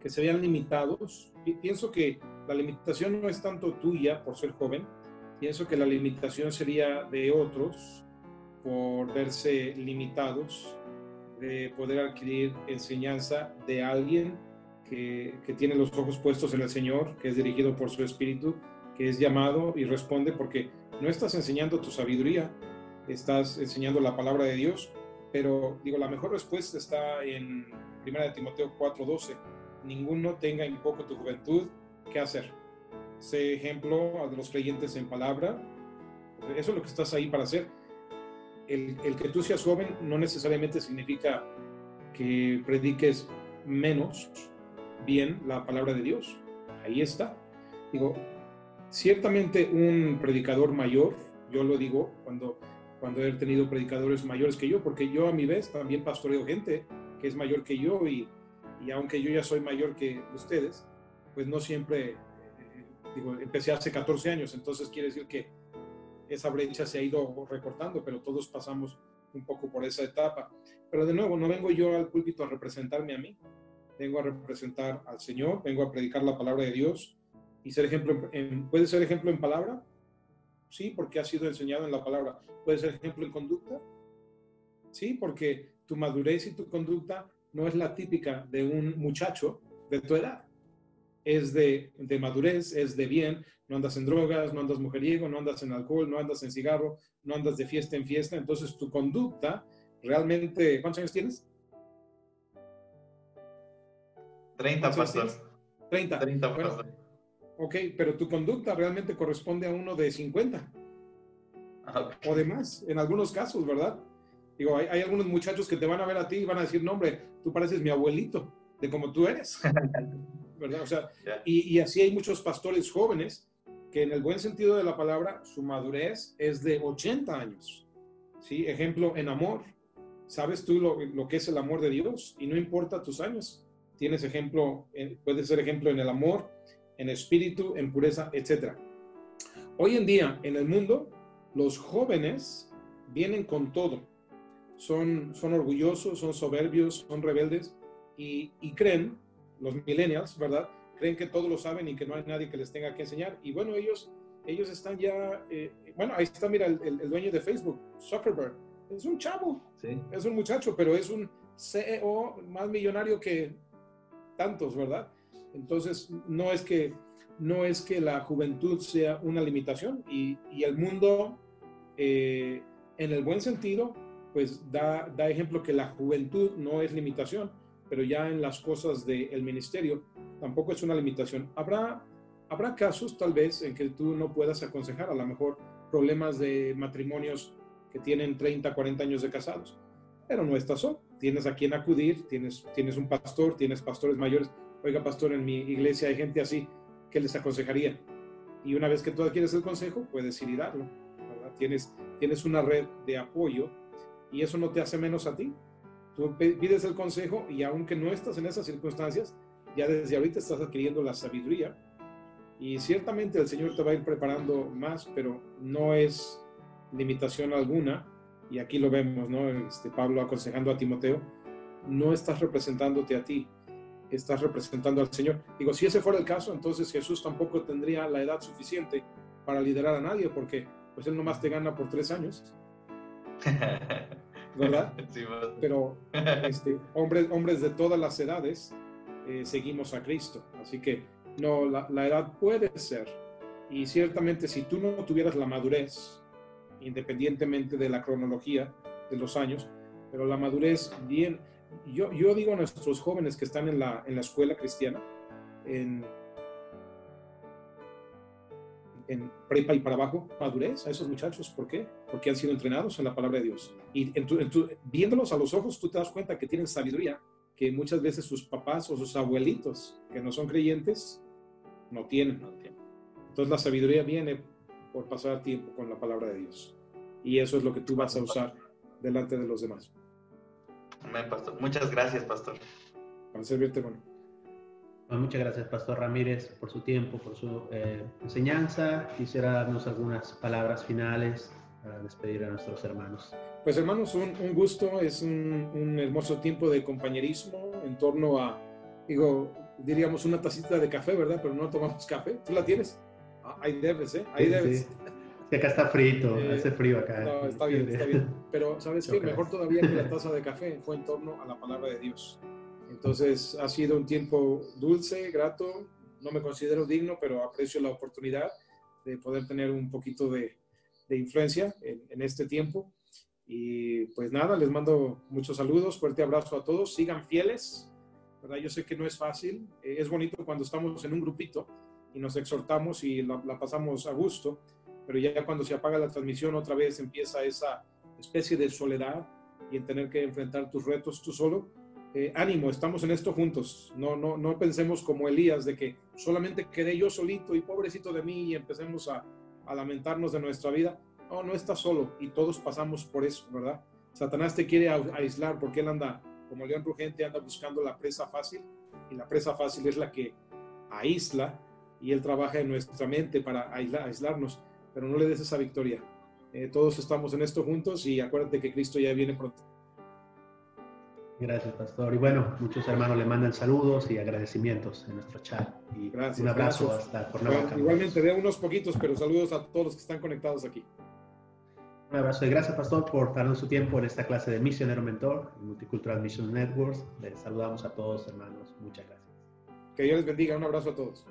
que 0.00 0.08
se 0.08 0.22
vean 0.22 0.40
limitados. 0.40 1.32
Y 1.44 1.52
pienso 1.54 1.90
que 1.90 2.18
la 2.48 2.54
limitación 2.54 3.20
no 3.20 3.28
es 3.28 3.42
tanto 3.42 3.74
tuya 3.74 4.24
por 4.24 4.36
ser 4.36 4.52
joven, 4.52 4.86
pienso 5.38 5.66
que 5.66 5.76
la 5.76 5.86
limitación 5.86 6.52
sería 6.52 7.04
de 7.04 7.30
otros 7.30 8.04
por 8.62 9.12
verse 9.12 9.74
limitados 9.76 10.76
de 11.40 11.72
poder 11.76 12.00
adquirir 12.00 12.54
enseñanza 12.66 13.54
de 13.66 13.82
alguien 13.82 14.38
que, 14.88 15.38
que, 15.46 15.54
tiene 15.54 15.74
los 15.74 15.92
ojos 15.96 16.18
puestos 16.18 16.52
en 16.52 16.60
el 16.60 16.68
Señor, 16.68 17.16
que 17.18 17.28
es 17.28 17.36
dirigido 17.36 17.74
por 17.76 17.90
su 17.90 18.04
Espíritu, 18.04 18.56
que 18.96 19.08
es 19.08 19.18
llamado 19.18 19.72
y 19.76 19.84
responde 19.84 20.32
porque 20.32 20.68
no 21.00 21.08
estás 21.08 21.34
enseñando 21.34 21.80
tu 21.80 21.90
sabiduría, 21.90 22.50
estás 23.08 23.58
enseñando 23.58 24.00
la 24.00 24.16
palabra 24.16 24.44
de 24.44 24.54
Dios, 24.54 24.90
pero 25.32 25.78
digo, 25.82 25.96
la 25.96 26.08
mejor 26.08 26.32
respuesta 26.32 26.76
está 26.76 27.24
en 27.24 27.66
1 28.06 28.20
de 28.20 28.30
Timoteo 28.30 28.72
4:12, 28.78 29.36
ninguno 29.84 30.34
tenga 30.34 30.64
en 30.64 30.76
poco 30.82 31.04
tu 31.04 31.16
juventud, 31.16 31.68
¿qué 32.12 32.20
hacer? 32.20 32.50
Sé 33.18 33.54
ejemplo 33.54 34.28
de 34.30 34.36
los 34.36 34.50
creyentes 34.50 34.96
en 34.96 35.08
palabra, 35.08 35.62
eso 36.56 36.70
es 36.72 36.76
lo 36.76 36.82
que 36.82 36.88
estás 36.88 37.14
ahí 37.14 37.28
para 37.28 37.44
hacer 37.44 37.79
el, 38.70 39.16
que 39.16 39.28
tú 39.28 39.42
seas 39.42 39.62
joven 39.62 39.96
no 40.00 40.16
necesariamente 40.16 40.80
significa 40.80 41.44
que 42.14 42.62
prediques 42.64 43.28
menos 43.66 44.30
bien 45.04 45.40
la 45.46 45.66
palabra 45.66 45.92
de 45.92 46.02
Dios. 46.02 46.36
Ahí 46.84 47.00
está. 47.00 47.36
Digo, 47.92 48.14
ciertamente 48.90 49.68
un 49.72 50.18
predicador 50.20 50.72
mayor, 50.72 51.16
yo 51.50 51.64
lo 51.64 51.76
digo, 51.76 52.12
cuando 52.24 52.58
cuando 53.00 53.24
he 53.24 53.32
tenido 53.32 53.68
predicadores 53.68 54.24
mayores 54.24 54.56
que 54.56 54.68
yo, 54.68 54.82
porque 54.82 55.10
yo 55.10 55.26
a 55.26 55.32
mi 55.32 55.46
vez 55.46 55.72
también 55.72 56.04
pastoreo 56.04 56.44
gente 56.44 56.84
que 57.18 57.28
es 57.28 57.34
mayor 57.34 57.64
que 57.64 57.78
yo 57.78 58.06
y, 58.06 58.28
y 58.84 58.90
aunque 58.90 59.20
yo 59.22 59.30
ya 59.30 59.42
soy 59.42 59.60
mayor 59.60 59.96
que 59.96 60.22
ustedes, 60.34 60.86
pues 61.34 61.46
no 61.46 61.60
siempre, 61.60 62.10
eh, 62.10 62.16
digo, 63.16 63.38
empecé 63.40 63.72
hace 63.72 63.90
14 63.90 64.30
años, 64.30 64.54
entonces 64.54 64.90
quiere 64.90 65.08
decir 65.08 65.26
que 65.26 65.46
esa 66.30 66.48
brecha 66.50 66.86
se 66.86 66.98
ha 66.98 67.02
ido 67.02 67.46
recortando, 67.50 68.04
pero 68.04 68.20
todos 68.20 68.48
pasamos 68.48 68.98
un 69.34 69.44
poco 69.44 69.70
por 69.70 69.84
esa 69.84 70.02
etapa. 70.04 70.50
Pero 70.90 71.06
de 71.06 71.14
nuevo, 71.14 71.36
no 71.36 71.48
vengo 71.48 71.70
yo 71.70 71.96
al 71.96 72.08
púlpito 72.08 72.44
a 72.44 72.48
representarme 72.48 73.14
a 73.14 73.18
mí, 73.18 73.36
vengo 73.98 74.18
a 74.18 74.22
representar 74.22 75.02
al 75.06 75.20
Señor, 75.20 75.62
vengo 75.62 75.82
a 75.82 75.90
predicar 75.92 76.22
la 76.22 76.36
palabra 76.36 76.64
de 76.64 76.72
Dios 76.72 77.16
y 77.62 77.70
ser 77.72 77.84
ejemplo, 77.84 78.30
¿puede 78.70 78.86
ser 78.86 79.02
ejemplo 79.02 79.30
en 79.30 79.40
palabra? 79.40 79.84
Sí, 80.68 80.90
porque 80.90 81.20
ha 81.20 81.24
sido 81.24 81.46
enseñado 81.46 81.84
en 81.84 81.92
la 81.92 82.02
palabra. 82.02 82.40
¿Puede 82.64 82.78
ser 82.78 82.94
ejemplo 82.94 83.26
en 83.26 83.32
conducta? 83.32 83.80
Sí, 84.90 85.14
porque 85.14 85.74
tu 85.84 85.96
madurez 85.96 86.46
y 86.46 86.54
tu 86.54 86.68
conducta 86.68 87.30
no 87.52 87.66
es 87.66 87.74
la 87.74 87.94
típica 87.94 88.46
de 88.48 88.64
un 88.64 88.98
muchacho 88.98 89.60
de 89.90 90.00
tu 90.00 90.14
edad. 90.14 90.44
Es 91.24 91.52
de, 91.52 91.92
de 91.98 92.18
madurez, 92.18 92.74
es 92.74 92.96
de 92.96 93.06
bien, 93.06 93.44
no 93.68 93.76
andas 93.76 93.96
en 93.96 94.06
drogas, 94.06 94.52
no 94.52 94.60
andas 94.60 94.78
mujeriego, 94.78 95.28
no 95.28 95.38
andas 95.38 95.62
en 95.62 95.72
alcohol, 95.72 96.10
no 96.10 96.18
andas 96.18 96.42
en 96.42 96.50
cigarro, 96.50 96.98
no 97.22 97.34
andas 97.34 97.56
de 97.56 97.66
fiesta 97.66 97.96
en 97.96 98.04
fiesta. 98.04 98.36
Entonces 98.36 98.76
tu 98.76 98.90
conducta 98.90 99.64
realmente, 100.02 100.80
¿cuántos 100.80 100.98
años 100.98 101.12
tienes? 101.12 101.46
30, 104.56 104.90
pastor. 104.90 105.30
30. 105.90 106.18
30, 106.18 106.56
pastor. 106.56 106.86
Ok, 107.58 107.76
pero 107.96 108.14
tu 108.16 108.28
conducta 108.28 108.74
realmente 108.74 109.14
corresponde 109.14 109.66
a 109.66 109.70
uno 109.70 109.94
de 109.94 110.10
50 110.10 110.72
Okay. 111.92 112.30
o 112.30 112.34
de 112.36 112.44
más, 112.44 112.84
en 112.86 112.98
algunos 112.98 113.32
casos, 113.32 113.66
¿verdad? 113.66 113.98
Digo, 114.56 114.76
hay, 114.76 114.86
hay, 114.86 115.00
algunos 115.00 115.26
muchachos 115.26 115.66
que 115.66 115.76
te 115.76 115.86
van 115.86 116.00
a 116.00 116.06
ver 116.06 116.16
a 116.18 116.28
ti 116.28 116.36
y 116.36 116.44
van 116.44 116.58
a 116.58 116.62
decir, 116.62 116.84
no, 116.84 116.92
hombre, 116.92 117.20
tú 117.42 117.52
pareces 117.52 117.80
mi 117.80 117.90
abuelito, 117.90 118.52
de 118.80 118.88
como 118.88 119.10
tú 119.12 119.26
eres, 119.26 119.60
¿verdad? 120.60 120.82
O 120.82 120.86
sea, 120.86 121.10
y, 121.44 121.74
y 121.74 121.80
así 121.80 122.00
hay 122.02 122.12
muchos 122.12 122.40
pastores 122.42 122.90
jóvenes 122.92 123.48
que 123.90 124.02
en 124.04 124.12
el 124.12 124.22
buen 124.22 124.38
sentido 124.38 124.76
de 124.76 124.84
la 124.84 124.96
palabra, 124.96 125.42
su 125.44 125.62
madurez 125.62 126.34
es 126.38 126.62
de 126.62 126.78
80 126.80 127.34
años, 127.34 127.86
¿sí? 128.40 128.66
Ejemplo, 128.66 129.16
en 129.16 129.28
amor, 129.28 129.64
sabes 130.28 130.64
tú 130.64 130.74
lo, 130.80 131.04
lo 131.04 131.26
que 131.26 131.38
es 131.38 131.48
el 131.48 131.58
amor 131.58 131.80
de 131.80 131.90
Dios 131.90 132.36
y 132.38 132.46
no 132.46 132.56
importa 132.56 133.02
tus 133.02 133.20
años, 133.20 133.66
tienes 133.96 134.22
ejemplo, 134.22 134.86
en- 134.92 135.16
puedes 135.24 135.48
ser 135.48 135.58
ejemplo 135.58 135.90
en 135.90 135.98
el 135.98 136.08
amor, 136.08 136.48
en 136.98 137.08
espíritu, 137.08 137.74
en 137.76 137.92
pureza, 137.92 138.30
etc. 138.32 138.74
Hoy 139.78 139.96
en 139.96 140.06
día, 140.06 140.38
en 140.42 140.56
el 140.56 140.66
mundo, 140.66 141.08
los 141.54 141.78
jóvenes 141.78 142.70
vienen 143.12 143.42
con 143.44 143.72
todo. 143.72 144.02
Son, 144.76 145.34
son 145.34 145.52
orgullosos, 145.54 146.18
son 146.20 146.32
soberbios, 146.32 147.04
son 147.08 147.22
rebeldes 147.22 147.74
y, 148.16 148.52
y 148.60 148.72
creen, 148.74 149.18
los 149.60 149.74
millennials, 149.86 150.38
¿verdad? 150.38 150.68
Creen 150.98 151.16
que 151.16 151.26
todo 151.26 151.48
lo 151.48 151.56
saben 151.58 151.88
y 151.88 151.96
que 151.96 152.06
no 152.06 152.14
hay 152.14 152.24
nadie 152.26 152.50
que 152.50 152.56
les 152.56 152.70
tenga 152.72 152.94
que 152.94 153.02
enseñar. 153.02 153.38
Y 153.42 153.52
bueno, 153.52 153.74
ellos, 153.74 154.10
ellos 154.46 154.68
están 154.70 154.98
ya, 154.98 155.44
eh, 155.50 155.72
bueno, 155.96 156.14
ahí 156.16 156.24
está, 156.24 156.48
mira, 156.48 156.66
el, 156.66 156.80
el- 156.82 157.00
el 157.00 157.10
dueño 157.10 157.30
de 157.30 157.40
Facebook, 157.40 157.78
Zuckerberg. 158.00 158.54
Es 158.90 159.04
un 159.04 159.18
chavo, 159.18 159.60
Sí. 159.76 160.00
es 160.12 160.24
un 160.24 160.34
muchacho, 160.34 160.74
pero 160.76 160.94
es 160.94 161.08
un 161.10 161.30
CEO 161.56 162.42
más 162.48 162.68
millonario 162.68 163.20
que 163.20 163.54
tantos, 164.36 164.74
¿verdad? 164.76 165.08
Entonces, 165.54 166.10
no 166.26 166.50
es 166.52 166.62
que, 166.62 166.94
no 167.38 167.64
es 167.64 167.82
que 167.82 168.00
la 168.00 168.20
juventud 168.20 168.78
sea 168.80 169.20
una 169.22 169.40
limitación 169.42 170.04
y, 170.10 170.38
y 170.50 170.64
el 170.64 170.76
mundo, 170.76 171.38
eh, 171.96 172.62
en 172.98 173.12
el 173.12 173.22
buen 173.24 173.40
sentido, 173.40 173.94
pues 174.32 174.62
da, 174.70 175.12
da 175.16 175.28
ejemplo 175.28 175.62
que 175.62 175.72
la 175.72 175.88
juventud 175.90 176.52
no 176.56 176.82
es 176.82 176.92
limitación, 176.92 177.50
pero 177.90 178.04
ya 178.04 178.28
en 178.28 178.40
las 178.40 178.60
cosas 178.60 179.04
del 179.04 179.42
ministerio 179.42 180.04
tampoco 180.40 180.72
es 180.72 180.82
una 180.84 180.94
limitación. 180.94 181.50
Habrá, 181.56 182.02
habrá 182.48 182.76
casos 182.76 183.18
tal 183.18 183.32
vez 183.32 183.62
en 183.62 183.74
que 183.74 183.90
tú 183.90 184.14
no 184.14 184.32
puedas 184.32 184.62
aconsejar, 184.62 185.10
a 185.10 185.14
lo 185.14 185.26
mejor 185.26 185.58
problemas 185.90 186.38
de 186.38 186.72
matrimonios 186.76 187.52
que 187.90 187.98
tienen 187.98 188.38
30, 188.38 188.72
40 188.72 189.02
años 189.02 189.22
de 189.22 189.30
casados, 189.30 189.76
pero 190.28 190.44
no 190.44 190.56
estás 190.56 190.80
solo. 190.80 191.02
Tienes 191.18 191.46
a 191.46 191.56
quien 191.56 191.74
acudir, 191.74 192.28
tienes, 192.28 192.64
tienes 192.74 192.96
un 192.96 193.08
pastor, 193.08 193.56
tienes 193.56 193.82
pastores 193.82 194.16
mayores. 194.16 194.48
Oiga, 194.84 195.02
pastor, 195.02 195.32
en 195.32 195.44
mi 195.44 195.56
iglesia 195.56 196.08
hay 196.08 196.14
gente 196.14 196.40
así 196.40 196.68
que 197.10 197.20
les 197.20 197.34
aconsejaría. 197.34 198.00
Y 198.64 198.76
una 198.76 198.86
vez 198.86 199.02
que 199.02 199.10
tú 199.10 199.24
adquieres 199.24 199.52
el 199.52 199.62
consejo, 199.62 200.06
puedes 200.12 200.40
ir 200.42 200.50
y 200.50 200.56
darlo. 200.56 200.88
Tienes, 201.58 201.92
tienes 202.20 202.44
una 202.44 202.62
red 202.62 202.86
de 203.04 203.18
apoyo 203.18 203.68
y 204.30 204.42
eso 204.42 204.56
no 204.56 204.70
te 204.70 204.80
hace 204.80 204.96
menos 204.96 205.26
a 205.26 205.36
ti. 205.36 205.52
Tú 206.20 206.36
pides 206.36 206.84
el 206.84 206.94
consejo 206.94 207.46
y 207.48 207.62
aunque 207.62 207.96
no 207.96 208.12
estás 208.12 208.36
en 208.36 208.44
esas 208.44 208.66
circunstancias, 208.66 209.34
ya 209.74 209.88
desde 209.88 210.18
ahorita 210.18 210.38
estás 210.38 210.60
adquiriendo 210.60 211.02
la 211.02 211.14
sabiduría 211.14 211.74
y 212.58 212.78
ciertamente 212.78 213.40
el 213.40 213.48
Señor 213.48 213.74
te 213.74 213.82
va 213.82 213.92
a 213.92 213.94
ir 213.94 214.04
preparando 214.04 214.66
más, 214.66 215.10
pero 215.14 215.40
no 215.62 215.94
es 215.94 216.38
limitación 216.92 217.54
alguna. 217.54 218.06
Y 218.50 218.58
aquí 218.58 218.78
lo 218.78 218.90
vemos, 218.90 219.30
¿no? 219.30 219.48
Este, 219.48 219.88
Pablo 219.88 220.20
aconsejando 220.20 220.70
a 220.70 220.76
Timoteo, 220.76 221.22
no 221.88 222.12
estás 222.12 222.38
representándote 222.40 223.16
a 223.16 223.24
ti, 223.24 223.48
estás 224.10 224.42
representando 224.42 225.00
al 225.00 225.10
Señor. 225.10 225.42
Digo, 225.58 225.72
si 225.72 225.86
ese 225.86 226.02
fuera 226.02 226.18
el 226.18 226.26
caso, 226.26 226.52
entonces 226.52 226.92
Jesús 226.92 227.22
tampoco 227.22 227.62
tendría 227.62 228.06
la 228.06 228.22
edad 228.22 228.42
suficiente 228.42 229.02
para 229.46 229.62
liderar 229.62 229.94
a 229.94 230.02
nadie, 230.02 230.28
porque 230.28 230.68
pues 230.94 231.06
él 231.06 231.16
nomás 231.16 231.40
te 231.40 231.48
gana 231.48 231.74
por 231.74 231.88
tres 231.88 232.10
años, 232.10 232.44
¿verdad? 234.56 234.92
Sí. 235.10 235.24
Pero 235.60 235.96
este, 236.44 236.78
hombres, 236.94 237.26
hombres 237.30 237.60
de 237.60 237.70
todas 237.70 237.98
las 237.98 238.18
edades 238.20 238.74
eh, 239.26 239.42
seguimos 239.44 239.94
a 239.94 240.02
Cristo. 240.02 240.42
Así 240.60 240.80
que 240.80 241.04
no, 241.38 241.64
la, 241.64 241.86
la 241.90 242.06
edad 242.06 242.38
puede 242.38 242.70
ser. 242.78 243.08
Y 243.70 243.86
ciertamente 243.86 244.48
si 244.48 244.62
tú 244.62 244.78
no 244.78 244.90
tuvieras 245.04 245.36
la 245.36 245.46
madurez, 245.46 246.20
independientemente 246.80 247.76
de 247.76 247.88
la 247.88 248.02
cronología 248.02 248.72
de 249.10 249.16
los 249.16 249.36
años, 249.36 249.68
pero 250.10 250.26
la 250.26 250.36
madurez 250.36 250.92
bien, 251.06 251.40
yo, 251.86 252.12
yo 252.12 252.34
digo 252.34 252.52
a 252.52 252.56
nuestros 252.56 253.00
jóvenes 253.00 253.36
que 253.36 253.44
están 253.44 253.68
en 253.68 253.78
la, 253.78 254.02
en 254.06 254.16
la 254.16 254.20
escuela 254.22 254.56
cristiana, 254.56 255.00
en, 255.64 256.04
en 259.12 259.30
prepa 259.48 259.74
y 259.74 259.80
para 259.80 259.96
abajo, 259.96 260.28
madurez 260.40 260.86
a 260.86 260.90
esos 260.90 261.08
muchachos. 261.08 261.50
¿Por 261.50 261.66
qué? 261.66 261.86
Porque 262.10 262.30
han 262.30 262.36
sido 262.36 262.52
entrenados 262.52 262.98
en 262.98 263.04
la 263.06 263.14
palabra 263.14 263.38
de 263.40 263.46
Dios. 263.46 263.74
Y 263.92 264.16
en 264.18 264.24
tu- 264.26 264.38
en 264.38 264.48
tu- 264.50 264.68
viéndolos 264.84 265.32
a 265.32 265.36
los 265.36 265.52
ojos, 265.52 265.80
tú 265.80 265.88
te 265.88 265.98
das 265.98 266.10
cuenta 266.10 266.38
que 266.38 266.46
tienen 266.46 266.66
sabiduría 266.68 267.20
que 267.56 267.72
muchas 267.72 268.00
veces 268.00 268.24
sus 268.24 268.42
papás 268.44 268.88
o 268.90 268.96
sus 268.96 269.14
abuelitos 269.16 270.00
que 270.12 270.20
no 270.20 270.30
son 270.32 270.46
creyentes 270.46 271.20
no 271.90 272.06
tienen. 272.06 272.40
Entonces 273.28 273.48
la 273.50 273.58
sabiduría 273.58 274.02
viene 274.04 274.40
por 274.92 275.06
pasar 275.08 275.42
tiempo 275.42 275.72
con 275.74 275.88
la 275.90 275.98
palabra 275.98 276.28
de 276.28 276.38
Dios. 276.38 276.74
Y 277.24 277.38
eso 277.38 277.56
es 277.58 277.64
lo 277.64 277.72
que 277.74 277.80
tú 277.80 277.96
vas 277.96 278.16
a 278.16 278.22
usar 278.22 278.54
delante 279.02 279.36
de 279.36 279.46
los 279.46 279.60
demás. 279.60 279.90
Amén, 281.02 281.24
pastor. 281.28 281.60
Muchas 281.60 281.90
gracias, 281.90 282.24
pastor. 282.24 282.56
Para 283.32 283.44
servirte, 283.44 283.80
bueno. 283.80 283.98
Bueno, 285.10 285.24
muchas 285.24 285.40
gracias, 285.40 285.66
Pastor 285.66 285.98
Ramírez, 285.98 286.54
por 286.60 286.70
su 286.70 286.82
tiempo, 286.82 287.18
por 287.18 287.34
su 287.34 287.64
eh, 287.72 288.00
enseñanza. 288.22 289.08
Quisiera 289.18 289.50
darnos 289.52 289.88
algunas 289.88 290.34
palabras 290.34 290.84
finales 290.84 291.52
para 291.82 291.98
despedir 291.98 292.44
a 292.44 292.50
nuestros 292.50 292.84
hermanos. 292.84 293.34
Pues 293.64 293.76
hermanos, 293.76 294.14
un, 294.14 294.32
un 294.40 294.54
gusto, 294.54 295.00
es 295.00 295.22
un, 295.22 295.68
un 295.74 295.98
hermoso 295.98 296.36
tiempo 296.36 296.70
de 296.70 296.84
compañerismo 296.84 297.72
en 297.84 297.98
torno 297.98 298.38
a, 298.38 298.56
digo, 299.08 299.52
diríamos 299.78 300.24
una 300.26 300.40
tacita 300.40 300.78
de 300.78 300.88
café, 300.88 301.16
¿verdad? 301.16 301.40
Pero 301.42 301.54
no 301.54 301.68
tomamos 301.68 302.06
café. 302.06 302.38
¿Tú 302.46 302.52
la 302.52 302.64
tienes? 302.64 303.00
Ah, 303.42 303.56
ahí 303.62 303.80
debes, 303.80 304.14
¿eh? 304.14 304.24
Ahí 304.32 304.44
Sí, 304.44 304.50
debes. 304.52 304.78
sí. 304.82 304.86
Sí, 305.50 305.56
acá 305.56 305.66
está 305.66 305.88
frito, 305.88 306.38
Eh, 306.38 306.54
hace 306.54 306.70
frío 306.70 307.00
acá. 307.00 307.20
No, 307.22 307.46
está 307.46 307.66
bien, 307.66 307.88
está 307.88 308.04
bien. 308.06 308.28
Pero 308.52 308.80
¿sabes 308.80 309.08
qué? 309.10 309.20
Mejor 309.20 309.50
todavía 309.50 309.80
que 309.80 309.88
la 309.88 310.08
taza 310.08 310.30
de 310.30 310.40
café 310.40 310.78
fue 310.84 310.94
en 310.94 311.04
torno 311.04 311.42
a 311.42 311.46
la 311.46 311.58
palabra 311.58 311.88
de 311.88 311.98
Dios. 311.98 312.38
Entonces 312.90 313.56
ha 313.60 313.68
sido 313.68 313.96
un 313.96 314.04
tiempo 314.04 314.62
dulce, 314.76 315.30
grato. 315.30 315.86
No 316.20 316.30
me 316.32 316.42
considero 316.42 316.84
digno, 316.84 317.16
pero 317.20 317.42
aprecio 317.42 317.80
la 317.80 317.90
oportunidad 317.90 318.50
de 319.04 319.16
poder 319.16 319.46
tener 319.46 319.70
un 319.70 319.90
poquito 319.90 320.28
de, 320.28 320.58
de 321.08 321.16
influencia 321.16 321.74
en, 321.80 322.02
en 322.10 322.22
este 322.22 322.46
tiempo. 322.46 322.92
Y 323.46 324.06
pues 324.06 324.30
nada, 324.30 324.56
les 324.56 324.70
mando 324.70 325.22
muchos 325.30 325.56
saludos, 325.56 325.98
fuerte 325.98 326.22
abrazo 326.22 326.56
a 326.56 326.64
todos, 326.64 326.94
sigan 326.94 327.24
fieles, 327.24 327.90
¿verdad? 328.42 328.58
Yo 328.58 328.68
sé 328.68 328.84
que 328.84 328.96
no 328.96 329.06
es 329.06 329.18
fácil, 329.18 329.68
eh, 329.82 329.96
es 329.98 330.08
bonito 330.08 330.44
cuando 330.44 330.62
estamos 330.62 331.04
en 331.04 331.12
un 331.12 331.20
grupito 331.20 331.66
y 332.14 332.20
nos 332.20 332.36
exhortamos 332.36 333.02
y 333.02 333.22
la, 333.22 333.42
la 333.44 333.58
pasamos 333.58 334.06
a 334.06 334.12
gusto, 334.12 334.60
pero 335.04 335.18
ya 335.18 335.44
cuando 335.44 335.64
se 335.64 335.74
apaga 335.74 335.98
la 335.98 336.08
transmisión 336.08 336.54
otra 336.54 336.76
vez 336.76 337.00
empieza 337.00 337.42
esa 337.42 337.84
especie 338.20 338.56
de 338.56 338.70
soledad 338.70 339.28
y 339.72 339.78
en 339.78 339.84
tener 339.84 340.08
que 340.08 340.22
enfrentar 340.22 340.70
tus 340.70 340.84
retos 340.86 341.20
tú 341.20 341.32
solo. 341.32 341.79
Eh, 342.12 342.32
ánimo, 342.34 342.70
estamos 342.70 343.04
en 343.04 343.12
esto 343.12 343.32
juntos. 343.32 343.92
No, 343.96 344.16
no, 344.16 344.36
no 344.36 344.58
pensemos 344.58 345.02
como 345.02 345.28
Elías 345.28 345.64
de 345.64 345.76
que 345.76 345.96
solamente 346.16 346.66
quedé 346.66 346.96
yo 346.96 347.08
solito 347.08 347.54
y 347.54 347.60
pobrecito 347.60 348.12
de 348.12 348.22
mí 348.22 348.44
y 348.44 348.54
empecemos 348.54 349.08
a, 349.08 349.24
lamentarnos 349.72 350.32
de 350.32 350.40
nuestra 350.40 350.72
vida. 350.72 350.98
No, 351.30 351.44
no 351.44 351.52
estás 351.52 351.78
solo 351.78 352.16
y 352.18 352.30
todos 352.30 352.58
pasamos 352.58 353.04
por 353.04 353.24
eso, 353.24 353.46
¿verdad? 353.52 353.84
Satanás 354.12 354.56
te 354.56 354.66
quiere 354.66 354.88
aislar 354.88 355.60
porque 355.60 355.78
él 355.78 355.86
anda, 355.86 356.20
como 356.48 356.66
león 356.66 356.84
rugente, 356.84 357.24
anda 357.24 357.38
buscando 357.38 357.80
la 357.80 357.96
presa 357.96 358.26
fácil 358.26 358.62
y 359.12 359.14
la 359.14 359.28
presa 359.28 359.54
fácil 359.54 359.86
es 359.86 359.96
la 359.96 360.10
que 360.10 360.34
aísla 360.90 361.60
y 362.00 362.10
él 362.10 362.20
trabaja 362.20 362.58
en 362.58 362.68
nuestra 362.68 363.06
mente 363.06 363.40
para 363.40 363.72
aislarnos, 363.72 364.58
pero 364.92 365.06
no 365.06 365.16
le 365.16 365.28
des 365.28 365.38
esa 365.38 365.56
victoria. 365.56 366.02
Eh, 366.52 366.66
todos 366.66 366.98
estamos 366.98 367.32
en 367.34 367.42
esto 367.42 367.62
juntos 367.62 368.04
y 368.06 368.18
acuérdate 368.18 368.60
que 368.60 368.72
Cristo 368.72 368.98
ya 368.98 369.12
viene 369.12 369.34
pronto. 369.34 369.69
Gracias, 371.40 371.72
pastor. 371.72 372.12
Y 372.12 372.18
bueno, 372.18 372.54
muchos 372.60 372.86
hermanos 372.86 373.16
le 373.16 373.24
mandan 373.24 373.54
saludos 373.54 374.10
y 374.10 374.18
agradecimientos 374.18 375.06
en 375.08 375.14
nuestro 375.14 375.40
chat. 375.40 375.68
Y 375.96 376.10
gracias, 376.10 376.40
un 376.40 376.48
abrazo 376.48 376.92
hasta 376.92 377.32
por 377.32 377.42
bueno, 377.42 377.78
Igualmente, 377.78 378.20
de 378.20 378.32
unos 378.34 378.58
poquitos, 378.58 378.94
pero 379.00 379.16
saludos 379.16 379.50
a 379.52 379.64
todos 379.64 379.86
los 379.86 379.94
que 379.94 380.02
están 380.02 380.20
conectados 380.20 380.66
aquí. 380.66 380.84
Un 382.10 382.18
abrazo 382.18 382.44
y 382.44 382.50
gracias, 382.50 382.76
pastor, 382.76 383.04
por 383.06 383.34
darnos 383.34 383.58
su 383.58 383.68
tiempo 383.68 383.98
en 383.98 384.04
esta 384.04 384.26
clase 384.26 384.50
de 384.50 384.58
Misionero 384.60 385.00
Mentor, 385.00 385.50
Multicultural 385.62 386.20
Mission 386.20 386.52
Networks. 386.52 387.04
Les 387.22 387.38
saludamos 387.38 387.84
a 387.84 387.90
todos, 387.90 388.28
hermanos. 388.28 388.74
Muchas 388.80 389.06
gracias. 389.06 389.30
Que 389.96 390.02
Dios 390.02 390.16
les 390.18 390.26
bendiga. 390.26 390.56
Un 390.58 390.64
abrazo 390.64 390.90
a 390.90 390.94
todos. 390.94 391.24